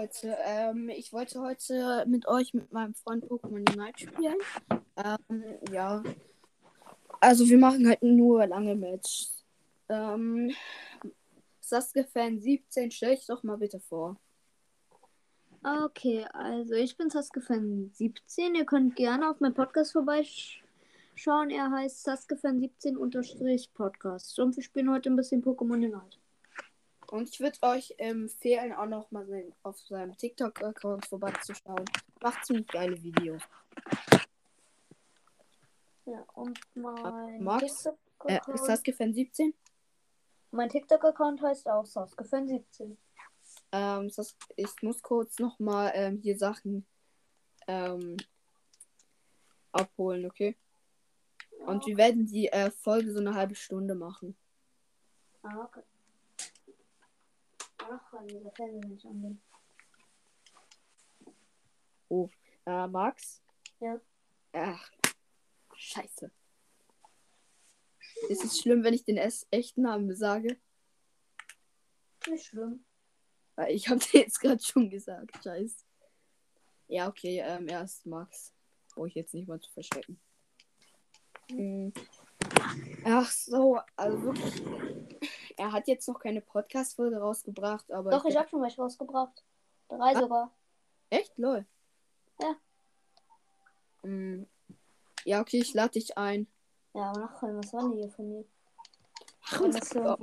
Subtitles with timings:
[0.00, 4.38] Leute, ähm, ich wollte heute mit euch, mit meinem Freund Pokémon Unite spielen.
[4.96, 6.02] Ähm, ja.
[7.20, 9.44] Also wir machen halt nur lange Matches.
[9.90, 10.52] Ähm,
[11.60, 14.16] Sasuke Fan 17, stell dich doch mal bitte vor.
[15.62, 18.54] Okay, also ich bin Sasuke Fan 17.
[18.54, 21.50] Ihr könnt gerne auf meinem Podcast vorbeischauen.
[21.50, 24.38] Er heißt Sasuke Fan 17 unterstrich Podcast.
[24.38, 26.19] Und wir spielen heute ein bisschen Pokémon Unite.
[27.10, 29.26] Und ich würde euch empfehlen, auch noch mal
[29.64, 31.84] auf seinem TikTok-Account vorbeizuschauen.
[32.22, 33.42] Macht ziemlich geile Videos.
[36.06, 37.62] Ja, und mein Max?
[37.64, 39.54] Äh, ist TikTok-Account Sasuke Fan 17?
[40.52, 42.96] mein TikTok-Account heißt auch Sasuke Fan 17.
[43.72, 46.86] Ähm, Sas ich muss kurz noch mal ähm, hier Sachen
[47.66, 48.18] ähm,
[49.72, 50.56] abholen, okay?
[51.66, 54.36] Und wir werden die äh, Folge so eine halbe Stunde machen.
[55.42, 55.82] Ah, okay.
[57.92, 59.42] Ach, weil dieser Fernseher nicht angehen.
[62.66, 63.42] Äh, Max?
[63.80, 64.00] Ja.
[64.52, 64.90] Ach,
[65.74, 66.30] scheiße.
[68.28, 70.56] Ist es schlimm, wenn ich den es echten Namen sage?
[72.28, 72.84] Nicht schlimm.
[73.56, 75.42] Weil ich habe dir jetzt gerade schon gesagt.
[75.42, 75.84] Scheiße.
[76.86, 78.52] Ja, okay, ähm, er ist Max.
[78.94, 80.20] Brauche ich jetzt nicht mal zu verstecken.
[81.50, 81.92] Hm.
[83.04, 84.99] Ach so, also wirklich.
[85.60, 88.10] Er hat jetzt noch keine Podcast-Folge rausgebracht, aber.
[88.10, 89.44] Doch, ich hab schon welche rausgebracht.
[89.88, 90.18] Drei Ah.
[90.18, 90.54] sogar.
[91.10, 91.36] Echt?
[91.36, 91.66] Lol.
[92.40, 92.56] Ja.
[94.02, 94.48] Hm.
[95.26, 96.46] Ja, okay, ich lade dich ein.
[96.94, 98.44] Ja, aber nachher, was war denn hier von mir?
[99.50, 100.18] Ach, Wenn das so ja.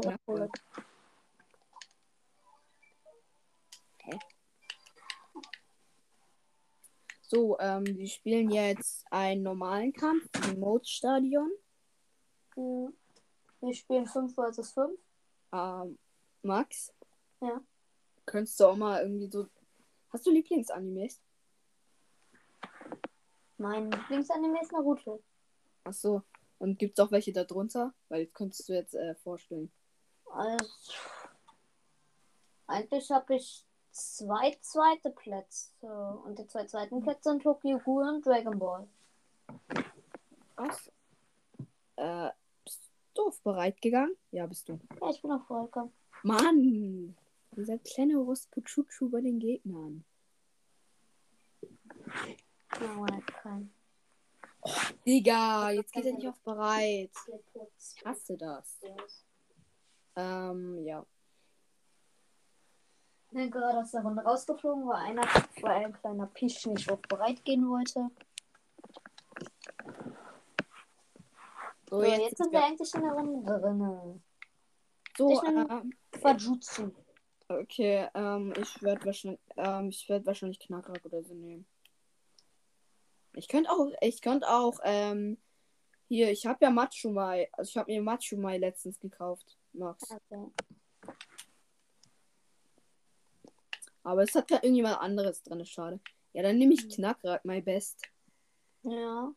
[7.22, 11.52] So, ähm, wir spielen jetzt einen normalen Kampf im Mode-Stadion.
[12.56, 12.98] Hm.
[13.62, 15.00] Wir spielen 5 vs 5.
[15.52, 15.98] Ähm,
[16.42, 16.94] Max?
[17.42, 17.62] Ja.
[18.26, 19.48] Könntest du auch mal irgendwie so.
[20.10, 21.22] Hast du Lieblingsanimes?
[23.58, 25.24] Mein Lieblingsanime ist Naruto.
[25.84, 26.22] Ach so.
[26.60, 27.94] Und gibt's auch welche da drunter?
[28.10, 29.72] Weil das könntest du jetzt äh, vorstellen.
[30.32, 30.66] Also,
[32.68, 36.22] eigentlich habe ich zwei zweite Plätze.
[36.26, 38.88] Und die zwei zweiten Plätze sind Tokyo Ghoul und Dragon Ball.
[40.56, 40.92] Was?
[41.96, 42.30] Äh,
[43.24, 44.16] auf bereit gegangen?
[44.32, 44.80] Ja, bist du.
[45.02, 45.94] Ja, ich bin auch vollkommen.
[46.24, 47.16] Mann!
[47.56, 50.04] Dieser kleine Rospuchuchu bei den Gegnern.
[52.70, 53.74] Keinen.
[55.06, 57.12] Digga, jetzt geht er nicht auf bereit.
[57.96, 58.82] Ich hasse das.
[60.16, 61.06] Ähm, ja.
[63.30, 65.24] Ich bin gerade aus der Runde rausgeflogen, weil einer,
[65.62, 68.10] weil ein kleiner Pisch nicht auf bereit gehen wollte.
[71.90, 74.24] So, jetzt, jetzt sind wir eigentlich in der Runde drin.
[75.18, 76.92] so, ich bin- ähm, Quajutsu.
[77.48, 81.66] okay, ähm, ich werde wahrscheinlich, ähm, ich werde wahrscheinlich Knackrack oder so nehmen.
[83.34, 85.38] Ich könnte auch, ich könnte auch, ähm,
[86.10, 90.12] hier, ich habe ja Machumai, also ich habe mir Machumai letztens gekauft, Max.
[90.12, 90.52] Okay.
[94.04, 96.00] Aber es hat ja irgendjemand anderes drin, schade.
[96.34, 98.02] Ja, dann nehme ich Knackrack, my best.
[98.84, 99.32] Ja.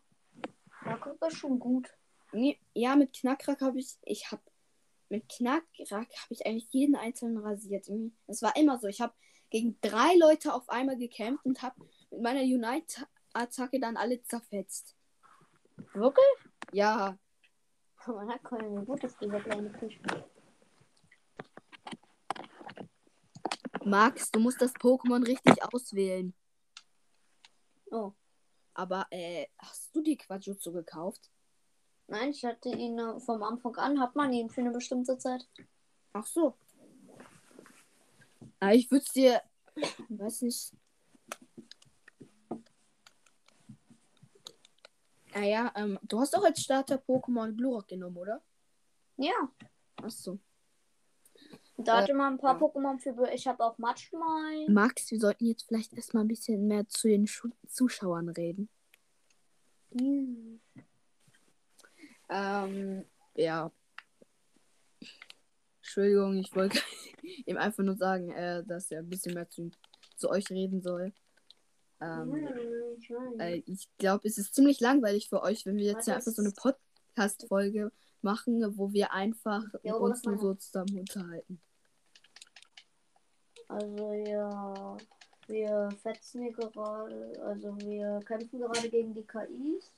[0.84, 1.88] Da kommt das schon gut.
[2.32, 4.42] Nee, ja, mit Knackrack habe ich, ich habe,
[5.08, 7.90] mit Knackrack habe ich eigentlich jeden einzelnen rasiert.
[8.26, 8.86] Das war immer so.
[8.86, 9.14] Ich habe
[9.50, 11.74] gegen drei Leute auf einmal gekämpft und habe
[12.10, 14.96] mit meiner Unite-Attacke dann alle zerfetzt.
[15.94, 16.24] Wirklich?
[16.72, 17.18] Ja,
[18.06, 20.00] Man hat keine gut ist dieser kleine Fisch.
[23.84, 26.34] Max, du musst das Pokémon richtig auswählen.
[27.90, 28.12] Oh.
[28.74, 31.30] Aber, äh, hast du die Quajutsu gekauft?
[32.10, 35.48] Nein, ich hatte ihn äh, vom Anfang an, hat man ihn für eine bestimmte Zeit.
[36.12, 36.56] Ach so.
[38.58, 39.40] Ah, ich würde es dir,
[40.08, 40.72] weiß nicht.
[45.32, 48.42] Naja, ähm, du hast auch als Starter Pokémon Glurak genommen, oder?
[49.16, 49.48] Ja.
[50.02, 50.40] Ach so.
[51.76, 52.66] Da Äh, hatte man ein paar ja.
[52.66, 53.32] Pokémon für.
[53.32, 54.66] Ich habe auch Matschmai.
[54.68, 58.68] Max, wir sollten jetzt vielleicht erstmal ein bisschen mehr zu den Schu Zuschauern reden.
[59.92, 60.60] Hm.
[62.30, 63.04] Ähm,
[63.34, 63.72] ja.
[65.78, 66.78] Entschuldigung, ich wollte
[67.46, 69.70] ihm einfach nur sagen, äh, dass er ein bisschen mehr zu,
[70.16, 71.12] zu euch reden soll.
[72.00, 76.14] Ähm, Ich äh, ich glaube, es ist ziemlich langweilig für euch, wenn wir jetzt ja
[76.14, 77.92] einfach so eine Podcast-Folge
[78.22, 81.60] machen, wo wir einfach Ja, uns nur so zusammen unterhalten.
[83.68, 84.96] Also ja,
[85.46, 89.92] wir fetzen hier gerade, also wir kämpfen gerade gegen die KIs.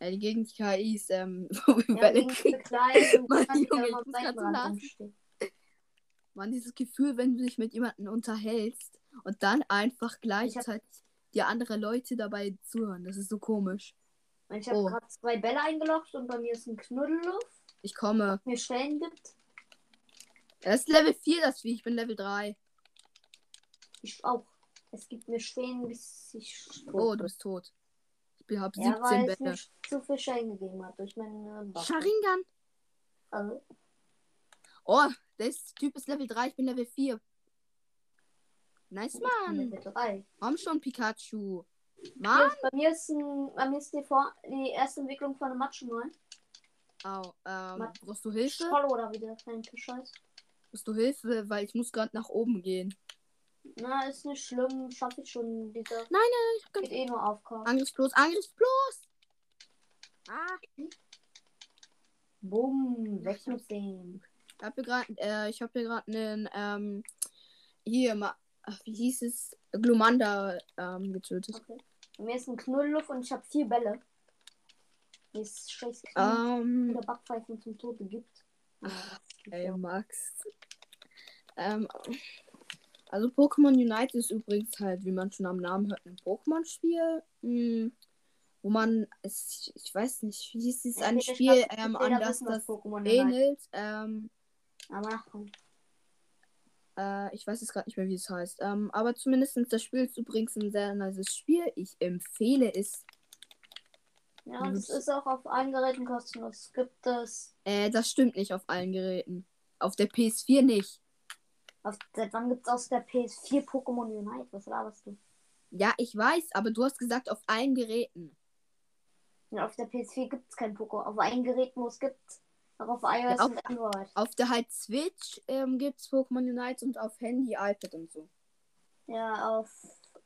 [0.00, 2.60] Äh, die gegen die KIs, ähm, wo wir Ja, Bälle kriegen.
[3.28, 4.70] Mann, die Junge, ich muss grad so lachen.
[4.72, 5.16] rumstehen.
[6.34, 10.88] Man, dieses Gefühl, wenn du dich mit jemandem unterhältst und dann einfach gleichzeitig
[11.32, 13.04] die andere Leute dabei zuhören.
[13.04, 13.94] Das ist so komisch.
[14.50, 14.86] Ich habe Oh.
[14.86, 17.46] gerade zwei Bälle eingeloggt und bei mir ist ein Knuddelluft,
[17.82, 18.40] Ich komme.
[18.44, 19.34] mir Stellen gibt.
[20.62, 21.74] Es ist Level 4, das Vieh.
[21.74, 22.56] Ich bin Level 3.
[24.02, 24.46] Ich auch.
[24.90, 27.72] Es gibt mir Schwänen, bis ich Oh, du bist tot.
[28.48, 29.50] Ich habe Ja, 17 weil es Bälle.
[29.50, 29.58] mir
[29.88, 31.86] zu viel Schellen gegeben hat durch meine Waffe.
[31.86, 32.42] Sharingan.
[33.30, 33.62] Also,
[34.86, 35.08] Oh,
[35.38, 36.48] der Typ ist Level 3.
[36.48, 37.18] Ich bin Level 4.
[38.90, 39.56] Nice, ich bin Mann.
[39.70, 40.26] Level 3.
[40.38, 41.64] Komm schon, Pikachu.
[42.16, 42.50] Mann.
[42.60, 45.88] bei mir ist, ein, bei mir ist die, Vor die erste Entwicklung von einem Matschen
[45.88, 46.02] neu.
[47.04, 48.64] Au, ähm, brauchst du Hilfe?
[48.64, 50.14] Scholle oder wie der kleine Fisch heißt.
[50.70, 51.48] Brauchst du Hilfe?
[51.48, 52.94] Weil ich muss gerade nach oben gehen.
[53.76, 55.72] Na, ist nicht schlimm, schaffe ich schon.
[55.72, 57.66] Dieser Nein, nein, ich hab geht eh nur aufkaufen.
[57.66, 59.08] Angriffsblos, Angriffsblos.
[60.28, 60.58] Ah,
[62.40, 64.22] Bumm, weg mit dem.
[64.58, 67.02] ich habe hier gerade, äh, ich habe hier gerade einen, ähm,
[67.84, 69.56] hier, ma, ach, wie hieß es?
[69.72, 71.56] Glumanda, ähm, getötet.
[71.56, 71.78] Okay.
[72.18, 74.00] Bei mir ist ein Knuddelluft und ich habe vier Bälle.
[75.32, 78.44] Mir ist scheiß Knie Ähm, oder Backpfeifen zum Tode gibt.
[79.44, 79.70] Geht ey.
[79.72, 80.34] Max.
[81.56, 81.88] Ähm,
[83.14, 87.22] also Pokémon Unite ist übrigens halt, wie man schon am Namen hört, ein Pokémon-Spiel.
[87.42, 87.92] Hm,
[88.60, 92.18] wo man, es, ich weiß nicht, wie hieß es, Ja, ein Spiel glaub, ähm, an
[92.18, 92.66] das das
[93.04, 93.60] ähnelt.
[93.72, 94.30] Ähm,
[94.88, 95.22] Aber.
[96.98, 98.58] Äh, ich weiß jetzt gerade nicht mehr, wie es heißt.
[98.62, 101.70] Ähm, aber zumindest das Spiel ist übrigens ein sehr nices Spiel.
[101.76, 103.04] Ich empfehle es.
[104.44, 106.72] Ja, und es ist auch auf allen Geräten kostenlos.
[106.74, 107.54] Gibt es.
[107.62, 109.46] Äh, das stimmt nicht auf allen Geräten.
[109.78, 111.03] Auf der PS4 nicht.
[111.84, 114.48] Auf, seit wann gibt es aus der PS4 Pokémon Unite?
[114.52, 115.16] Was laberst du?
[115.70, 118.34] Ja, ich weiß, aber du hast gesagt auf allen Geräten.
[119.50, 121.04] Ja, auf der PS4 gibt es kein Pokémon.
[121.04, 122.18] Auf allen Geräten, wo es gibt.
[122.78, 124.08] Auch auf iOS auf- und Android.
[124.14, 128.28] Auf der halt Switch ähm, gibt es Pokémon Unite und auf Handy, iPad und so.
[129.06, 129.70] Ja, auf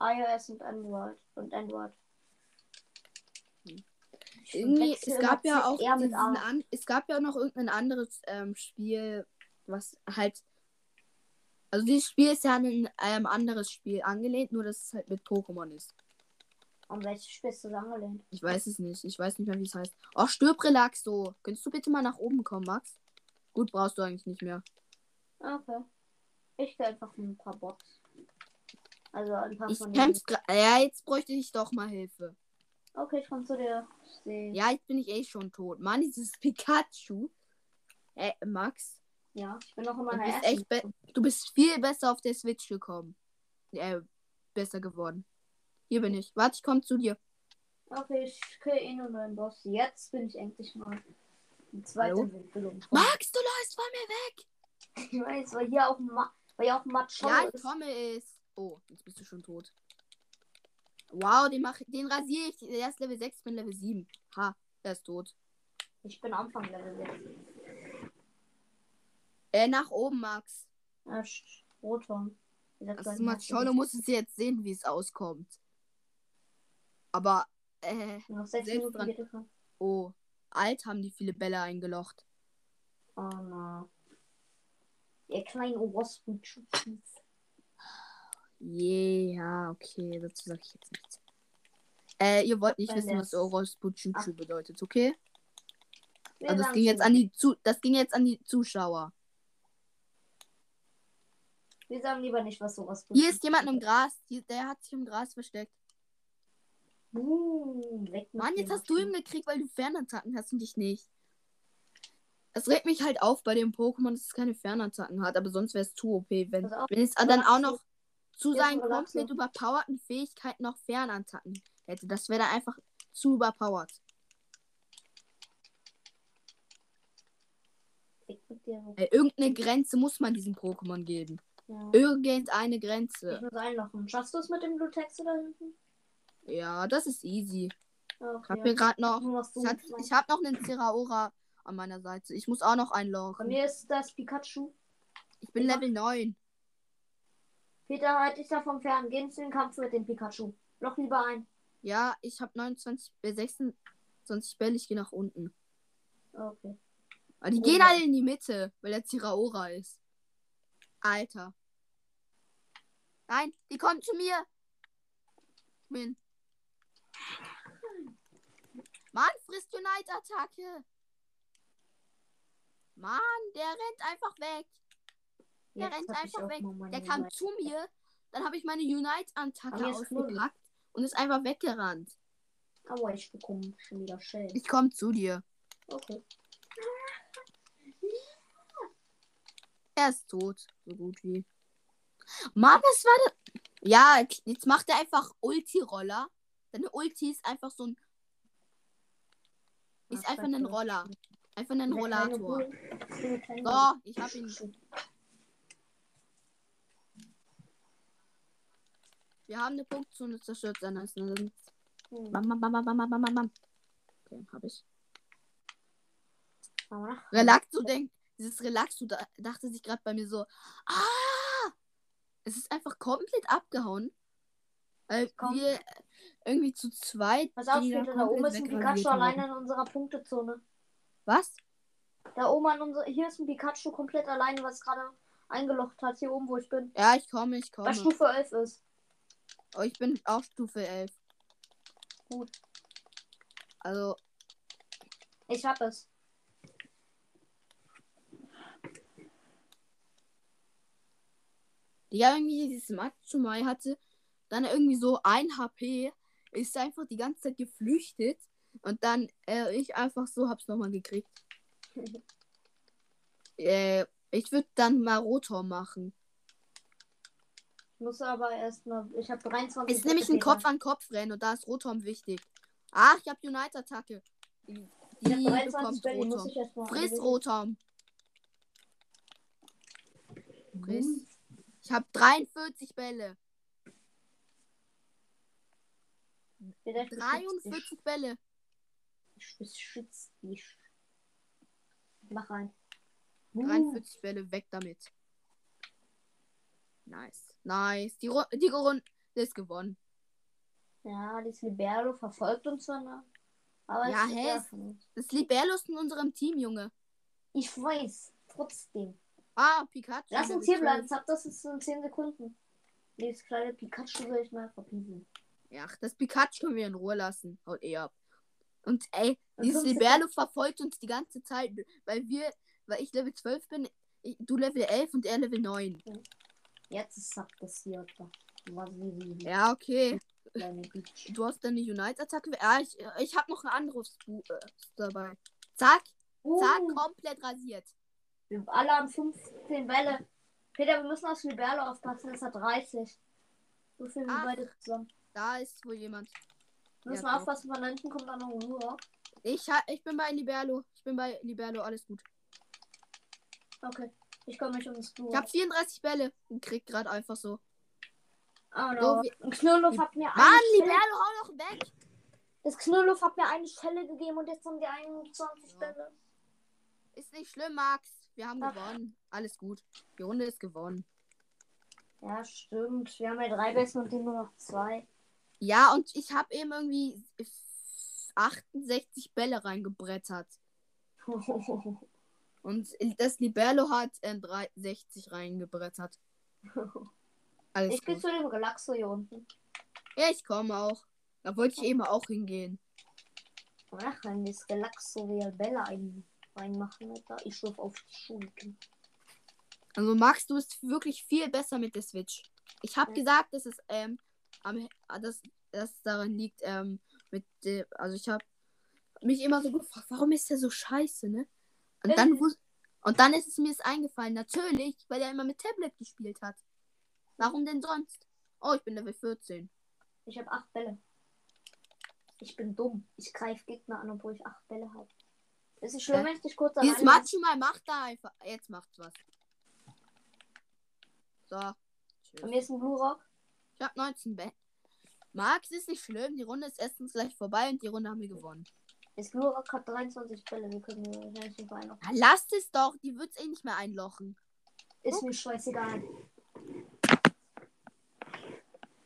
[0.00, 1.16] iOS und Android.
[1.34, 1.93] Und Android.
[4.52, 8.54] Irgendwie, es gab ja auch diesen an, es gab ja auch noch irgendein anderes ähm,
[8.54, 9.26] Spiel,
[9.66, 10.43] was halt
[11.70, 15.08] also dieses Spiel ist ja an ein ähm, anderes Spiel angelehnt, nur dass es halt
[15.08, 15.94] mit Pokémon ist.
[16.88, 18.24] An welches Spiel ist das angelehnt?
[18.30, 19.04] Ich weiß es nicht.
[19.04, 19.94] Ich weiß nicht mehr, wie es heißt.
[20.14, 21.34] Oh, stirb Relaxo.
[21.42, 22.98] Könntest du bitte mal nach oben kommen, Max?
[23.52, 24.62] Gut, brauchst du eigentlich nicht mehr.
[25.38, 25.84] Okay.
[26.56, 28.00] Ich gehe einfach ein paar Bots.
[29.12, 32.34] Also ein paar Ich von kämpf Ja, jetzt bräuchte ich doch mal Hilfe.
[32.94, 33.86] Okay, ich komm zu dir.
[34.24, 35.78] Ja, jetzt bin ich eh schon tot.
[35.80, 37.28] Mann, dieses Pikachu.
[38.14, 38.98] Äh, Max,
[39.34, 40.58] Ja, ich bin noch in du meiner bist ersten.
[40.58, 40.82] echt be
[41.14, 43.14] du bist viel besser auf der Switch gekommen.
[43.72, 44.00] Äh,
[44.54, 45.25] besser geworden.
[45.88, 46.34] Hier bin ich.
[46.34, 47.16] Warte, ich komme zu dir.
[47.90, 49.60] Okay, ich kriege eh nur einen Boss.
[49.64, 51.02] Jetzt bin ich endlich mal
[51.72, 52.22] die zweite Hallo?
[52.25, 52.80] Entwicklung.
[52.90, 54.46] Max, du läufst von mir weg.
[55.12, 57.54] Ich weiß, weil hier auch, Ma weil hier auch Matsch Ja, ist.
[57.54, 57.86] ich komme
[58.16, 58.25] es.
[58.56, 59.72] Oh, jetzt bist du schon tot.
[61.12, 62.58] Wow, den, mach, den rasiere ich.
[62.58, 64.08] Der ist Level 6, ich bin Level 7.
[64.36, 65.34] Ha, er ist tot.
[66.02, 67.10] Ich bin Anfang Level 6.
[69.58, 70.66] Äh, nach oben, Max.
[71.06, 72.38] Äh, Sch- Rothorn.
[72.81, 75.49] Dieser Das ist kleine mal Matsch- schon, du musst es jetzt sehen, wie es auskommt.
[77.10, 77.46] Aber,
[77.81, 79.44] äh, Noch sechs Minuten noch.
[79.78, 80.12] oh,
[80.50, 82.25] alt haben die viele Bälle eingelocht.
[83.16, 83.88] Oh no.
[85.28, 87.00] Ihr kleinen Orospen-Schutzies.
[88.61, 91.21] Yeah, okay, dazu sag ich jetzt nichts.
[92.21, 95.14] Äh, ihr wollt nicht wissen, was Orospuchuchu bedeutet, okay?
[96.38, 99.12] Wir Also das ging jetzt an die zu das ging jetzt an die Zuschauer.
[101.88, 105.07] Wir sagen lieber nicht, was sowas Hier ist jemand im Gras, der hat sich im
[105.07, 105.73] Gras versteckt.
[107.14, 111.09] Uh, Mann, jetzt hast du ihn gekriegt, weil du Fernattacken hast und ich nicht.
[112.52, 115.73] Es regt mich halt auf bei dem Pokémon, dass es keine Fernattacken hat, aber sonst
[115.73, 117.80] wäre es zu OP, wenn, auf, wenn es dann auch noch
[118.37, 122.07] zu seinen komplett überpowerten Fähigkeiten noch Fernattacken hätte.
[122.07, 122.76] Das wäre dann einfach
[123.12, 123.90] zu überpowered.
[128.26, 131.40] Ey, irgendeine Grenze muss man diesem Pokémon geben.
[131.68, 131.90] Ja.
[131.92, 133.40] Irgendeine Ich Grenze.
[133.42, 134.08] muss einlochen.
[134.08, 135.75] Schaffst du es mit dem Blutex da hinten?
[136.42, 137.68] Ja, das ist easy.
[138.18, 138.40] Okay.
[138.42, 139.20] Ich hab mir gerade noch.
[139.54, 141.32] Ich, hat, ich habe noch einen Zeraora
[141.64, 142.34] an meiner Seite.
[142.34, 143.46] Ich muss auch noch Bei einloggen.
[143.48, 144.72] mir ist das Pikachu.
[145.40, 145.75] Ich bin Ja.
[145.75, 146.34] Level 9.
[147.87, 149.08] Peter, halt dich davon fern.
[149.10, 150.52] Geh in den Kampf mit dem Pikachu.
[150.80, 151.46] Loch lieber ein.
[151.82, 154.75] Ja, ich habe 29, äh, 26 Bälle.
[154.76, 155.54] Ich gehe nach unten.
[156.32, 156.76] Okay.
[157.40, 159.98] Aber die Oh gehen alle in die Mitte, weil der Zeraora ist.
[161.00, 161.54] Alter.
[163.28, 164.47] Nein, die kommen zu mir.
[165.90, 166.16] Min.
[169.12, 170.85] Mann, frisst Unite-Attacke.
[172.94, 173.20] Mann,
[173.54, 174.66] der rennt einfach weg.
[175.75, 176.90] Der Jetzt rennt einfach weg.
[176.90, 177.37] Der kam Seite.
[177.37, 177.88] zu mir,
[178.32, 182.16] dann habe ich meine Unite-Attacke ausgepackt und ist einfach weggerannt.
[182.88, 184.50] Aber ich bekomme schon wieder Shell.
[184.54, 185.42] Ich komme zu dir.
[185.87, 186.25] Okay.
[189.94, 191.44] Er ist tot, so gut wie.
[192.54, 193.62] Mann, was war das?
[193.82, 196.28] Ja, jetzt macht er einfach Ulti-Roller.
[196.73, 197.97] Seine Ulti ist einfach so ein.
[200.08, 200.66] Ist Ach, einfach ein.
[200.66, 201.08] Roller.
[201.54, 202.66] Einfach ein Rollator.
[203.11, 204.76] So, ich hab ihn.
[209.47, 210.78] Wir haben eine Punktzone zerstört.
[210.80, 211.50] Dann ist eine.
[212.11, 212.32] Hm.
[212.32, 213.50] Bam, bam, bam, bam, bam, bam, bam.
[214.25, 214.85] Okay, hab ich.
[217.32, 220.47] Relaxo denkt, dieses Relaxo da, dachte sich gerade bei mir so,
[220.87, 221.38] ah,
[222.49, 224.12] es ist einfach komplett abgehauen.
[225.07, 225.55] Weil Komm.
[225.55, 225.78] wir
[226.45, 227.55] irgendwie zu zweit.
[227.55, 230.61] Pass auf, Peter, da oben ist ein Pikachu alleine in unserer Punktezone.
[231.25, 231.55] Was?
[232.35, 235.11] Da oben an unser, hier ist ein Pikachu komplett alleine, was gerade
[235.49, 236.93] eingelocht hat, hier oben, wo ich bin.
[236.97, 237.88] Ja, ich komme, ich komme.
[237.88, 238.83] Was Stufe 11 ist.
[239.76, 241.11] Oh, ich bin auf Stufe 11.
[242.28, 242.50] Gut.
[243.81, 244.17] Also,
[245.49, 246.07] Ich hab es.
[252.10, 253.98] Ja, irgendwie dieses Matsumai hatte
[254.48, 256.12] dann irgendwie so ein HP,
[256.52, 258.38] ist einfach die ganze Zeit geflüchtet
[258.82, 261.28] und dann äh, ich einfach so hab's nochmal gekriegt.
[263.56, 266.12] äh, ich würde dann mal Rotor machen.
[267.94, 269.08] Ich muss aber erstmal.
[269.18, 269.96] Ich habe 23.
[269.96, 270.38] Ist nämlich ein.
[270.38, 272.40] Kopf an Kopf rennen und da ist Rotom wichtig.
[272.92, 274.22] Ach, ich habe Unite-Attacke.
[274.66, 274.88] Die,
[275.20, 276.88] die 23 bekommt die Rotom.
[276.88, 277.76] Friss Rotom.
[280.84, 281.38] Friss.
[281.88, 283.38] Ich habe 43 Bälle.
[286.85, 287.88] Peter, ich beschütze dich.
[287.88, 288.38] 43 Bälle.
[289.37, 290.76] Ich beschütze dich.
[292.28, 292.75] Mach rein.
[293.54, 294.99] 43 Bälle, weg damit.
[297.07, 297.54] Nice.
[297.64, 298.18] Nice.
[298.18, 299.02] Die, Ru die Runde
[299.33, 299.97] ist gewonnen.
[301.04, 303.25] Ja, das Libero verfolgt uns zwar noch.
[303.87, 304.95] Aber Ja, es hä?
[305.14, 306.92] Das Libello ist in unserem Team, Junge.
[307.54, 308.35] Ich weiß.
[308.47, 309.18] Trotzdem.
[309.60, 310.26] Ah, Pikachu.
[310.30, 310.80] Lass uns hier 12.
[310.80, 311.08] bleiben.
[311.08, 312.56] Zack, das ist in 10 Sekunden.
[313.16, 315.26] Dieses kleine Pikachu will ich mal verpiesen.
[315.70, 317.58] Ja, das Pikachu können wir in Ruhe lassen.
[317.66, 318.14] Haut eh ab.
[318.82, 321.72] Und ey, Und dieses 15 Liberlo verfolgt uns die ganze Zeit,
[322.04, 322.48] weil wir,
[322.86, 323.88] weil ich Level 12 bin,
[324.22, 326.00] ich, du Level 11 und er Level 9.
[326.88, 328.06] Jetzt ist Zack das hier.
[328.68, 330.20] Die Ja, okay.
[331.30, 332.52] Du hast deine Unite-Attacke.
[332.62, 334.60] Ja, ich, ich habe noch ein anderes Bu äh,
[334.94, 335.36] dabei.
[335.74, 337.84] Zack, zack, Uh, komplett rasiert.
[338.49, 340.26] Wir alle haben 15 Bälle.
[340.73, 342.31] Peter, wir müssen aufs Liberlo aufpassen.
[342.35, 343.19] Es hat 30.
[343.99, 345.09] So viel wie beide zusammen.
[345.33, 346.31] Da ist wohl jemand.
[347.02, 347.38] Wir müssen Ja, doch.
[347.40, 348.97] aufpassen, von hinten kommt dann noch Uhr.
[349.43, 350.85] Ich, ich bin bei Liberlo.
[350.95, 352.21] Ich bin bei Liberlo, alles gut.
[353.83, 354.11] Okay.
[354.47, 355.31] Ich komme nicht um das Uhr.
[355.31, 357.59] Ich habe 34 Bälle und krieg gerade einfach so.
[358.75, 359.50] Oh So no.
[359.50, 361.83] Knurrluff hat mir Mann, Liberlo, hau noch weg.
[362.62, 365.78] Das Knurrluff hat mir eine Schelle gegeben und jetzt haben die 21 Ja.
[365.78, 366.12] Bälle.
[367.14, 368.11] Ist nicht schlimm, Max.
[368.38, 368.73] Wir haben Ach.
[368.73, 369.16] gewonnen.
[369.30, 369.83] Alles gut.
[370.16, 371.04] Die Runde ist gewonnen.
[372.21, 373.18] Ja, stimmt.
[373.18, 375.09] Wir haben ja drei Bässe und die nur noch zwei.
[375.59, 377.21] Ja, und ich habe eben irgendwie
[378.37, 380.47] 68 Bälle reingebrettert.
[382.62, 384.38] Und das Liberlo hat äh,
[384.76, 386.18] 60 reingebrettert.
[387.73, 388.23] Alles ich gehe gut.
[388.23, 389.47] zu dem Relaxo hier unten.
[390.16, 391.07] Ja, ich komme auch.
[391.42, 392.78] Da wollte ich eben auch hingehen.
[393.90, 396.25] Ach, wenn das Relaxo Real Bälle ein,
[396.58, 397.36] reinmachen, Alter.
[397.44, 398.66] Ich schluf auf die Schulter.
[399.96, 402.42] Also Max, du bist wirklich viel besser mit der Switch.
[402.82, 403.16] Ich habe Ja.
[403.16, 404.18] gesagt, dass es ähm,
[404.62, 404.88] am,
[405.20, 407.00] dass das daran liegt ähm,
[407.30, 408.44] mit der, also ich habe
[409.22, 411.46] mich immer so gefragt, warum ist der so scheiße, ne?
[412.04, 412.38] Und dann
[413.02, 416.56] und dann ist es mir eingefallen, natürlich, weil er immer mit Tablet gespielt hat.
[417.36, 418.26] Warum denn sonst?
[418.60, 419.70] Oh, ich bin Level 14.
[420.26, 420.98] Ich habe acht Bälle.
[422.40, 423.08] Ich bin dumm.
[423.16, 425.08] Ich greife Gegner an, obwohl ich acht Bälle habe.
[425.80, 426.25] Ist es schlimm, Hä?
[426.26, 428.32] wenn ich dich kurz Dieses alleine- Matschumal macht da einfach.
[428.44, 429.12] Jetzt macht's was.
[431.49, 431.58] So.
[432.25, 432.40] Tschüss.
[432.42, 433.20] Bei mir ist ein Blue Rock.
[433.78, 434.52] Ich hab 19 Bälle.
[435.32, 436.37] Max ist nicht schlimm.
[436.37, 438.64] Die Runde ist erstens gleich vorbei und die Runde haben wir gewonnen.
[439.16, 440.70] Das Blue Rock hat 23 Bälle.
[440.70, 441.99] Wir können wahrscheinlich nicht mehr einlochen.
[442.02, 442.94] Ja, lasst es doch.
[443.02, 444.37] Die wird's eh nicht mehr einlochen.
[445.02, 446.02] Ist mir scheißegal.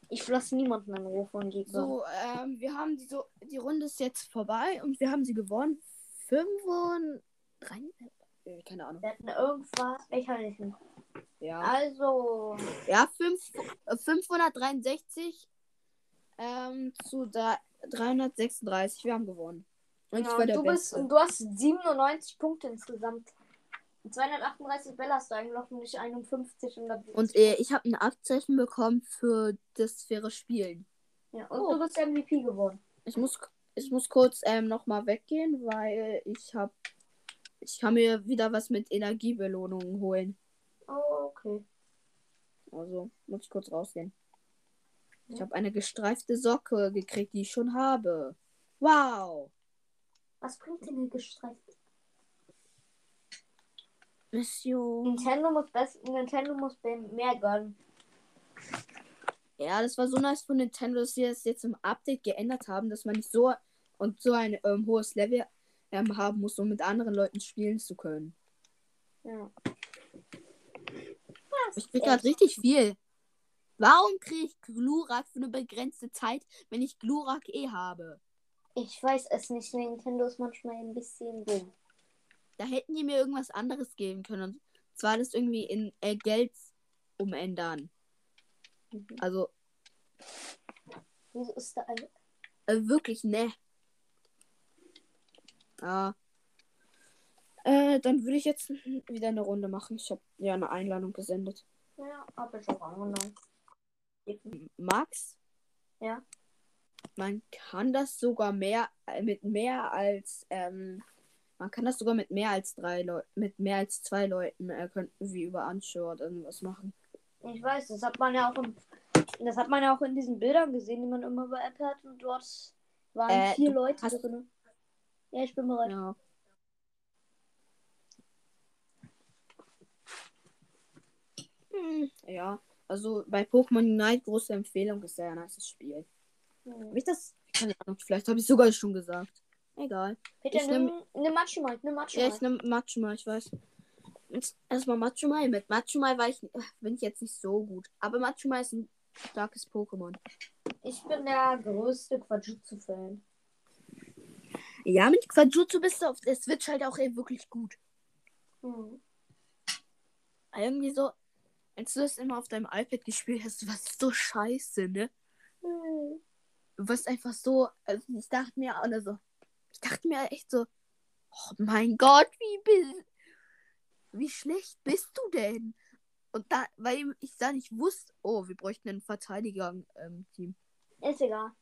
[0.08, 1.72] Ich lasse niemanden Ruf von Gegner.
[1.86, 3.24] So, ähm, wir haben die so.
[3.44, 5.80] Die Runde ist jetzt vorbei und wir haben sie gewonnen.
[6.32, 7.22] 5 und
[7.60, 7.82] 3.
[8.46, 9.02] Äh, keine Ahnung.
[9.02, 10.74] Wir hatten irgendwas lächerlichen.
[11.40, 11.60] Ja.
[11.60, 13.52] Also, Ja, 5,
[13.84, 15.46] äh, 563
[16.38, 17.58] ähm, zu da-
[17.90, 19.04] 336.
[19.04, 19.66] Wir haben gewonnen.
[20.10, 23.28] Und ich ja, du, bist, du hast 97 Punkte insgesamt.
[24.10, 26.78] 238 Bälle hast du eingeloggt und nicht 51.
[26.78, 30.86] Und, Und äh, ich habe ein Abzeichen bekommen für das faire Spielen.
[31.32, 31.74] ja, und oh.
[31.74, 32.82] du bist MVP geworden.
[33.04, 33.38] Ich muss,
[33.74, 36.72] ich muss kurz ähm, nochmal weggehen, weil ich habe.
[37.60, 40.36] Ich kann mir wieder was mit Energiebelohnungen holen.
[40.88, 41.64] Oh, okay.
[42.72, 44.12] Also muss ich kurz rausgehen.
[45.28, 48.34] Ich habe eine gestreifte Socke gekriegt, die ich schon habe.
[48.80, 49.50] Wow.
[50.40, 51.72] Was bringt denn eine gestreifte?
[54.32, 55.04] Mission.
[55.04, 57.76] Nintendo muss, best Nintendo muss mehr gönnen.
[59.62, 62.90] Ja, das war so nice von Nintendo, dass sie das jetzt im Update geändert haben,
[62.90, 63.52] dass man nicht so
[63.98, 65.44] und so ein ähm, hohes Level
[65.92, 68.34] ähm, haben muss, um mit anderen Leuten spielen zu können.
[69.24, 69.50] Ja.
[71.76, 72.96] Ich krieg gerade richtig viel.
[73.78, 78.20] Warum kriege ich Glurak für eine begrenzte Zeit, wenn ich Glurak eh habe?
[78.74, 79.72] Ich weiß es nicht.
[79.74, 81.72] Nintendo ist manchmal ein bisschen dumm.
[82.56, 84.60] Da hätten die mir irgendwas anderes geben können.
[84.90, 86.52] Und zwar das irgendwie in äh, Geld
[87.18, 87.90] umändern.
[88.92, 89.06] Mhm.
[89.20, 89.48] Also
[91.32, 92.08] Wieso ist da eine.
[92.66, 93.52] äh, wirklich, ne.
[95.80, 96.14] Ja.
[97.64, 99.96] Äh, dann würde ich jetzt wieder eine Runde machen.
[99.96, 101.64] Ich habe ja eine Einladung gesendet.
[101.96, 103.34] Ja, hab ich auch angenommen.
[104.76, 105.36] Max?
[106.00, 106.22] Ja.
[107.16, 111.02] Man kann das sogar mehr äh, mit mehr als ähm,
[111.58, 114.88] man kann das sogar mit mehr als drei Leuten, mit mehr als zwei Leuten äh,
[114.92, 116.92] könnten wir über Anschauer irgendwas machen.
[117.44, 118.74] Ich weiß, das hat man ja auch im,
[119.40, 122.04] das hat man ja auch in diesen Bildern gesehen, die man immer bei App hat
[122.04, 122.44] und dort
[123.14, 124.48] waren Äh, vier Leute hast- drin.
[125.32, 125.90] Ja, ich bin bereit.
[125.90, 126.14] Ja.
[131.70, 136.04] Hm, ja, also bei Pokémon Unite große Empfehlung ist sehr ein nice Spiel.
[136.64, 136.88] Hm.
[136.90, 137.34] Hab ich das?
[137.52, 139.42] Keine Ahnung, vielleicht habe ich sogar schon gesagt.
[139.76, 140.16] Egal.
[140.42, 142.28] Peter, Ich nimm, nimm Matschumai, nimm Ja, Matschumai.
[142.28, 143.50] ich nehme Machumai, ich weiß.
[144.68, 145.48] Erstmal Machumai.
[145.48, 146.40] Mit Machumai war ich,
[146.80, 147.88] bin ich jetzt nicht so gut.
[147.98, 150.16] Aber Machumai ist ein starkes Pokémon.
[150.82, 153.24] Ich bin der größte Quajutsu-Fan.
[154.84, 157.76] Ja, mit Quajutsu bist du auf der Switch halt auch ey, wirklich gut.
[158.62, 159.00] Hm.
[160.56, 161.10] Irgendwie so,
[161.76, 165.10] als du das immer auf deinem iPad gespielt hast, du warst so scheiße, ne?
[165.62, 166.20] Hm.
[166.76, 169.18] Du warst einfach so, also ich dachte mir, oder so,
[169.72, 170.64] ich dachte mir echt so,
[171.30, 173.04] oh mein Gott, wie, bi-
[174.12, 175.74] wie schlecht bist du denn?
[176.32, 180.54] Und da, weil ich da nicht wusste, oh, wir bräuchten einen Verteidiger-Team.
[181.00, 181.52] Ist egal.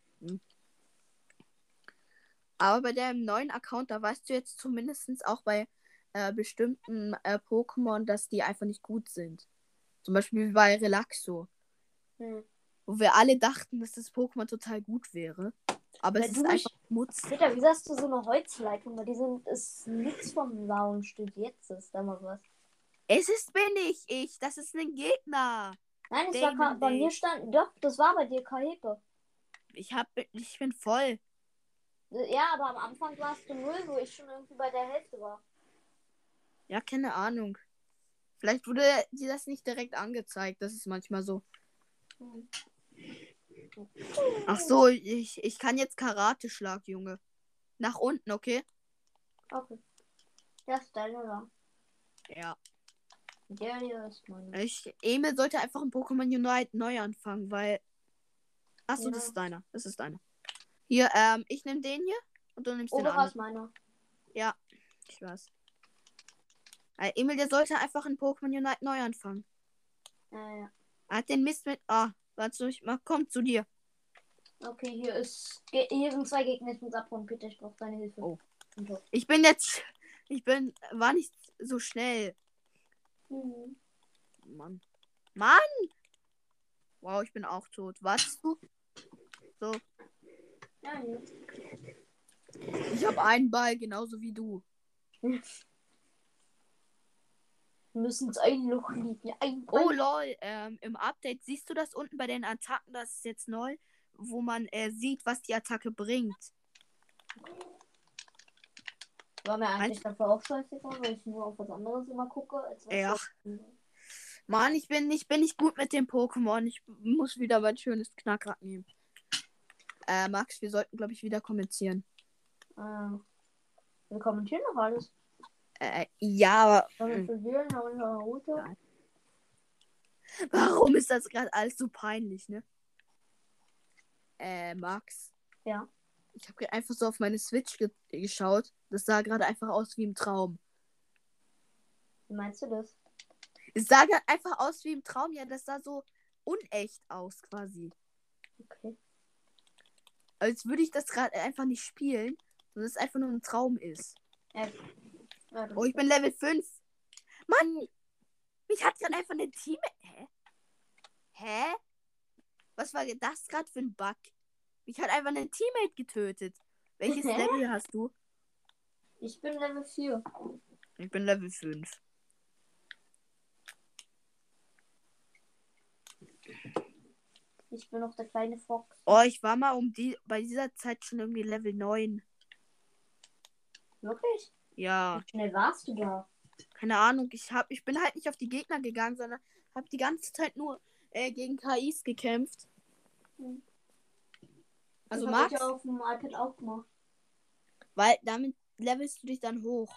[2.59, 5.67] Aber bei dem neuen Account, da weißt du jetzt zumindest auch bei
[6.13, 9.49] äh, bestimmten äh, Pokémon, dass die einfach nicht gut sind.
[10.03, 11.49] Zum Beispiel bei Relaxo.
[12.19, 12.45] Hm.
[12.87, 15.53] Wo wir alle dachten, dass das Pokémon total gut wäre.
[16.03, 17.23] Aber Weil es ist einfach Mutz.
[17.23, 18.97] Peter, wieso hast du so eine Holzleitung?
[18.97, 21.31] Weil die sind, ist nichts vom Stück.
[21.37, 22.41] Jetzt ist da mal was.
[23.07, 24.39] Es ist bin ich, ich.
[24.39, 25.75] Das ist ein Gegner.
[26.11, 29.01] Nein, es war Damon bei mir stand, doch, das war bei dir Kahepe.
[29.75, 31.19] Ich hab, ich bin voll.
[32.11, 35.41] Ja, aber am Anfang warst du null, wo ich schon irgendwie bei der Hälfte war.
[36.67, 37.57] Ja, keine Ahnung.
[38.39, 38.83] Vielleicht wurde
[39.13, 40.63] dir das nicht direkt angezeigt.
[40.63, 41.43] Das ist manchmal so.
[42.19, 42.49] Hm.
[44.47, 47.19] Ach so, ich, ich kann jetzt Karate-Schlag, Junge.
[47.79, 48.63] Nach unten, okay?
[49.51, 49.79] Okay.
[50.67, 51.49] Das ist deine da.
[52.29, 52.57] Ja.
[53.49, 54.63] Der hier ist meine.
[54.63, 57.81] Ich, Emil sollte einfach in Pokémon Unite neu anfangen, weil.
[58.87, 59.11] Achso, Ja.
[59.11, 59.65] das ist deiner.
[59.73, 60.21] Das ist deiner.
[60.87, 62.19] Hier, ähm, ich nehme den hier
[62.55, 63.73] und du nimmst den Obere ist anderen.
[64.35, 64.57] meiner.
[65.09, 65.47] Ich weiß.
[66.99, 69.45] Äh, Emil, der sollte einfach in Pokémon Unite neu anfangen.
[70.31, 70.71] Ja, ja.
[71.09, 71.81] Er hat den Mist mit.
[71.89, 73.67] Ah, warte, ich mach, komm zu dir.
[74.61, 75.63] Okay, hier ist.
[75.71, 78.21] Hier sind zwei Gegner, ich muss abhauen, Peter, ich brauche deine Hilfe.
[78.21, 78.39] Oh.
[79.11, 79.83] Ich bin jetzt.
[80.29, 80.75] Ich bin.
[80.93, 82.35] War nicht so schnell.
[83.29, 83.77] Mhm.
[84.47, 84.81] Mann.
[85.35, 85.59] Mann!
[87.01, 88.03] Wow, ich bin auch tot.
[88.03, 88.59] Wartest du?
[89.61, 89.73] So.
[90.81, 91.23] Hier.
[92.95, 94.63] Ich habe einen Ball, genauso wie du.
[97.93, 99.33] Müssen ins ein Loch liegen.
[99.41, 103.25] Ein Oh lol, ähm, im Update siehst du das unten bei den Attacken, das ist
[103.25, 103.77] jetzt neu,
[104.15, 106.37] wo man äh, sieht, was die Attacke bringt.
[109.45, 112.63] War mir eigentlich Meinst- dafür auch scheißegal, weil ich nur auf was anderes immer gucke.
[112.91, 113.17] Ja.
[114.47, 116.65] Mann, ich bin, ich bin nicht gut mit dem Pokémon.
[116.67, 118.85] Ich muss wieder mein schönes Knackrad nehmen.
[120.07, 122.05] Äh, Max, wir sollten, glaube ich, wieder kommentieren.
[122.77, 125.13] Äh, wir kommentieren noch alles.
[125.81, 126.89] Äh, ja, aber?
[126.99, 128.77] Ja.
[130.51, 132.63] warum ist das gerade alles so peinlich, ne?
[134.39, 135.33] Äh, Max.
[135.65, 135.89] Ja.
[136.35, 138.73] Ich habe einfach so auf meine Switch ge geschaut.
[138.91, 140.59] Das sah gerade einfach aus wie im Traum.
[142.29, 142.95] Wie meinst du das?
[143.75, 145.33] Es sah halt einfach aus wie im Traum.
[145.33, 146.05] Ja, das sah so
[146.45, 147.91] unecht aus quasi.
[148.59, 148.99] Okay.
[150.39, 152.37] Als würde ich das gerade einfach nicht spielen,
[152.75, 154.15] sondern es einfach nur ein Traum ist.
[154.55, 154.69] Ja,
[155.51, 156.67] ja, das Oh, ich bin Level 5.
[157.47, 157.89] Mann!
[158.69, 159.79] Mich hat gerade einfach eine Team.
[160.01, 160.29] Hä?
[161.33, 161.75] Hä?
[162.77, 164.17] Was war das gerade für ein Bug?
[164.87, 166.57] Mich hat einfach ein Teammate getötet.
[166.99, 167.37] Welches Hä?
[167.37, 168.13] Level hast du?
[169.19, 170.23] Ich bin Level 4.
[170.99, 171.91] Ich bin Level 5.
[177.71, 178.97] Ich bin noch der kleine Fox.
[179.07, 182.23] Oh, ich war mal um die bei dieser Zeit schon irgendwie Level 9.
[184.01, 184.53] Wirklich?
[184.81, 186.27] Ja, Wie schnell warst du da?
[186.73, 187.29] keine Ahnung.
[187.33, 189.39] Ich hab, ich bin halt nicht auf die Gegner gegangen, sondern
[189.75, 192.67] habe die ganze Zeit nur äh, gegen KIs gekämpft.
[193.37, 193.63] Hm.
[195.11, 196.89] Also das Max, ich ja auf dem iPad auch gemacht.
[197.95, 199.95] weil damit levelst du dich dann hoch.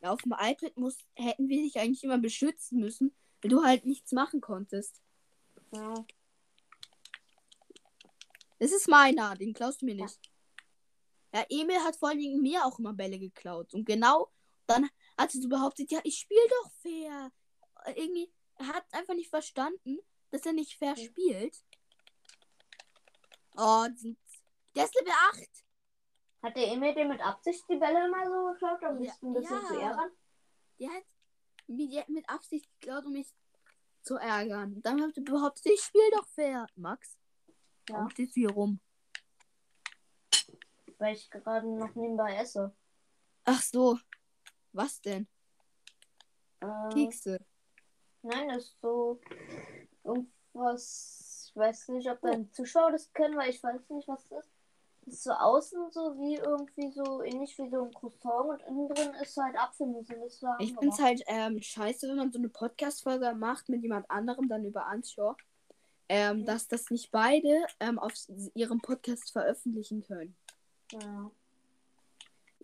[0.00, 3.84] Ja, auf dem iPad muss, hätten wir dich eigentlich immer beschützen müssen, weil du halt
[3.84, 5.02] nichts machen konntest.
[5.72, 6.06] Ja.
[8.58, 10.18] Das ist meiner, den klaust du mir nicht.
[10.24, 10.39] Ja,
[11.48, 13.72] Emil hat vor allen Dingen mir auch immer Bälle geklaut.
[13.74, 14.30] Und genau
[14.66, 14.88] dann
[15.18, 17.32] hat sie so behauptet, ja, ich spiele doch fair.
[17.96, 19.98] Irgendwie, er hat einfach nicht verstanden,
[20.30, 21.56] dass er nicht fair spielt.
[23.56, 23.86] Oh,
[24.76, 25.48] der ist Level 8.
[26.42, 29.32] Hat der Emil dir mit Absicht die Bälle immer so geklaut, um dich Ja, ein
[29.34, 29.66] bisschen ja.
[29.68, 30.10] zu ärgern?
[30.78, 31.04] Der hat
[31.66, 33.28] mir mit Absicht geklaut, um mich
[34.02, 34.80] zu ärgern.
[34.82, 36.66] Dann hat er behauptet, ich spiele doch fair.
[36.76, 37.18] Max,
[37.88, 37.96] Ja.
[37.96, 38.80] warum stehst du hier rum?
[41.00, 42.72] Weil ich gerade noch nebenbei esse.
[43.44, 43.98] Ach so.
[44.72, 45.26] Was denn?
[46.60, 47.38] Äh, Kekse.
[48.22, 49.18] Nein, das ist so
[50.04, 51.46] irgendwas.
[51.48, 54.52] Ich weiß nicht, ob deine Zuschauer das kennen, weil ich weiß nicht, was das ist.
[55.06, 58.88] Das ist so außen so wie irgendwie so ähnlich wie so ein Croissant und innen
[58.88, 60.06] drin ist halt Apfelmus
[60.58, 64.48] Ich finde es halt ähm, scheiße, wenn man so eine Podcast-Folge macht mit jemand anderem,
[64.48, 65.34] dann über Anschau,
[66.10, 66.44] ähm, Mhm.
[66.44, 68.12] dass das nicht beide ähm, auf
[68.54, 70.36] ihrem Podcast veröffentlichen können.
[70.92, 71.30] Ja.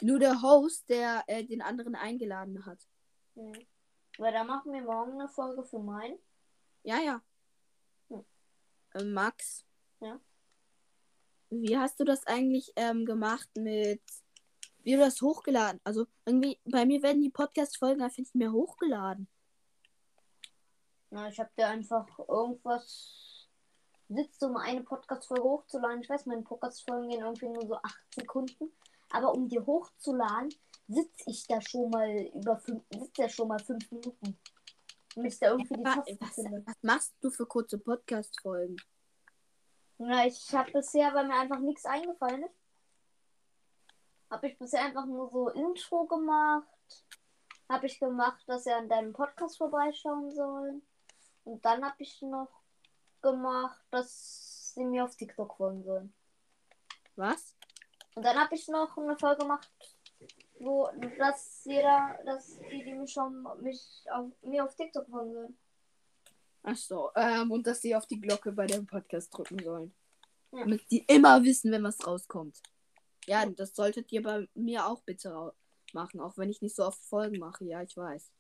[0.03, 2.87] Nur der Host, der äh, den anderen eingeladen hat.
[3.35, 3.53] ja.
[4.19, 6.19] Weil da machen wir morgen eine Folge für meinen.
[6.83, 7.23] Ja, ja.
[8.09, 8.25] Hm.
[8.95, 9.65] Äh, Max.
[10.01, 10.19] Ja?
[11.51, 14.03] Wie hast du das eigentlich ähm, gemacht mit.
[14.83, 15.81] Wie du das hochgeladen?
[15.85, 19.29] Also irgendwie, bei mir werden die Podcast-Folgen einfach nicht mehr hochgeladen.
[21.11, 23.36] Na, ich habe dir einfach irgendwas
[24.09, 26.01] sitzt, um eine Podcast-Folge hochzuladen.
[26.03, 28.73] Ich weiß, meine Podcast-Folgen gehen irgendwie nur so 8 Sekunden.
[29.11, 30.55] Aber um die hochzuladen,
[30.88, 34.38] sitze ich da schon mal über fünf, sitze da schon mal 5 Minuten.
[35.14, 38.77] Damit da irgendwie die Wa- Taste Was, was machst du für kurze Podcast-Folgen?
[39.99, 42.55] Na, ich habe bisher, weil mir einfach nichts eingefallen ist,
[44.31, 46.66] habe ich bisher einfach nur so Intro gemacht.
[47.69, 50.83] Habe ich gemacht, dass sie an deinem Podcast vorbeischauen sollen.
[51.45, 52.49] Und dann habe ich noch
[53.23, 56.13] gemacht, dass sie mir auf TikTok folgen sollen.
[57.17, 57.57] Was?
[58.15, 59.71] Und dann habe ich noch eine Folge gemacht,
[60.59, 65.59] wo dass jeder, dass die, die mich schon mich auf, mir auf TikTok folgen sollen.
[66.63, 69.95] Ach so, ähm, und dass sie auf die Glocke bei dem Podcast drücken sollen.
[70.53, 70.61] Ja.
[70.61, 72.61] Damit die immer wissen, wenn was rauskommt.
[73.27, 75.53] Ja, das solltet ihr bei mir auch bitte
[75.93, 77.65] machen, auch wenn ich nicht so oft Folgen mache.
[77.65, 78.33] Ja, ich weiß.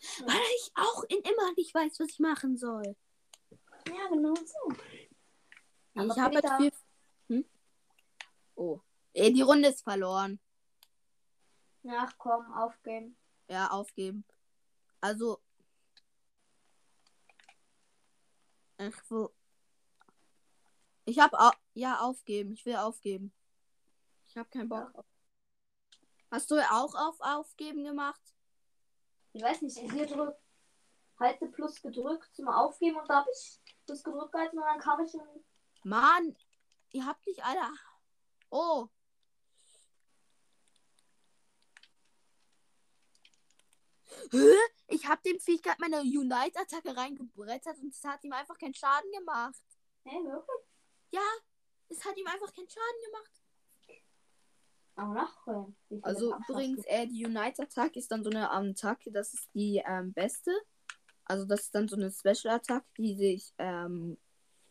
[0.00, 0.26] Ja.
[0.26, 2.96] Weil ich auch in immer nicht weiß, was ich machen soll.
[3.88, 4.74] Ja, genau so.
[5.94, 6.72] Aber ich habe jetzt Peter- viel.
[7.28, 7.44] Hm?
[8.54, 8.80] Oh.
[9.12, 10.40] Ey, die Runde ist verloren.
[11.88, 13.16] Ach komm, aufgeben.
[13.48, 14.24] Ja, aufgeben.
[15.00, 15.40] Also.
[18.78, 19.30] Ich will.
[21.04, 22.52] Ich hab au ja aufgeben.
[22.52, 23.32] Ich will aufgeben.
[24.26, 25.04] Ich habe keinen Bock.
[26.30, 28.20] Hast du auch auf aufgeben gemacht?
[29.32, 30.38] Ich weiß nicht, hier drückt
[31.18, 35.00] halte Plus gedrückt zum Aufgeben und da habe ich das gedrückt gehalten und dann kam
[35.00, 35.44] ich in.
[35.84, 36.36] Mann,
[36.90, 37.72] ihr habt nicht alle.
[38.50, 38.88] Oh.
[44.30, 44.54] Hä?
[44.88, 49.10] Ich hab dem Viech gerade meine Unite-Attacke reingebrettert und es hat ihm einfach keinen Schaden
[49.12, 49.62] gemacht.
[50.04, 50.66] Hä, wirklich?
[51.10, 51.22] Ja,
[51.88, 53.32] es hat ihm einfach keinen Schaden gemacht.
[54.96, 55.76] Aber nachholen.
[56.02, 60.50] Also übrigens, äh, die Unite-Attacke ist dann so eine Attacke, das ist die ähm, beste.
[61.28, 64.16] Also das ist dann so eine Special-Attacke, die sich ähm,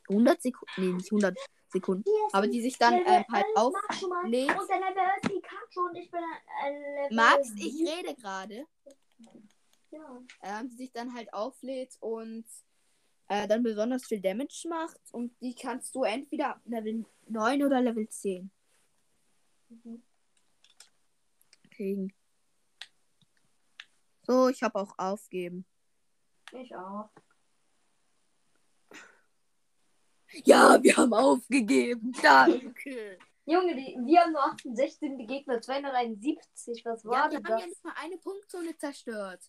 [0.10, 1.38] 100 Sekunden, nee, nicht 100
[1.70, 3.74] Sekunden, aber die sich dann ähm, halt 11 auf...
[3.74, 4.28] Max schon mal.
[4.30, 4.50] lädt.
[4.50, 6.22] Und der Level ist Pikachu und ich bin
[6.64, 7.16] ein.
[7.16, 8.66] Max, ich rede gerade.
[9.92, 10.22] Ja.
[10.42, 12.46] ähm, die sich dann halt auflädt und
[13.30, 15.00] äh, dann besonders viel Damage macht.
[15.12, 18.52] Und die kannst du entweder ab Level 9 oder Level 10
[19.70, 20.02] Mhm.
[21.72, 22.14] kriegen.
[24.26, 25.66] So, ich habe auch aufgeben.
[26.54, 27.10] Ich auch.
[30.46, 32.14] Ja, wir haben aufgegeben.
[32.22, 33.18] Danke.
[33.46, 36.84] Junge, die, wir haben nur 68, die Gegner 271.
[36.84, 37.68] Was ja, war wir denn haben ja das?
[37.68, 39.42] nicht mal eine Punktzone zerstört.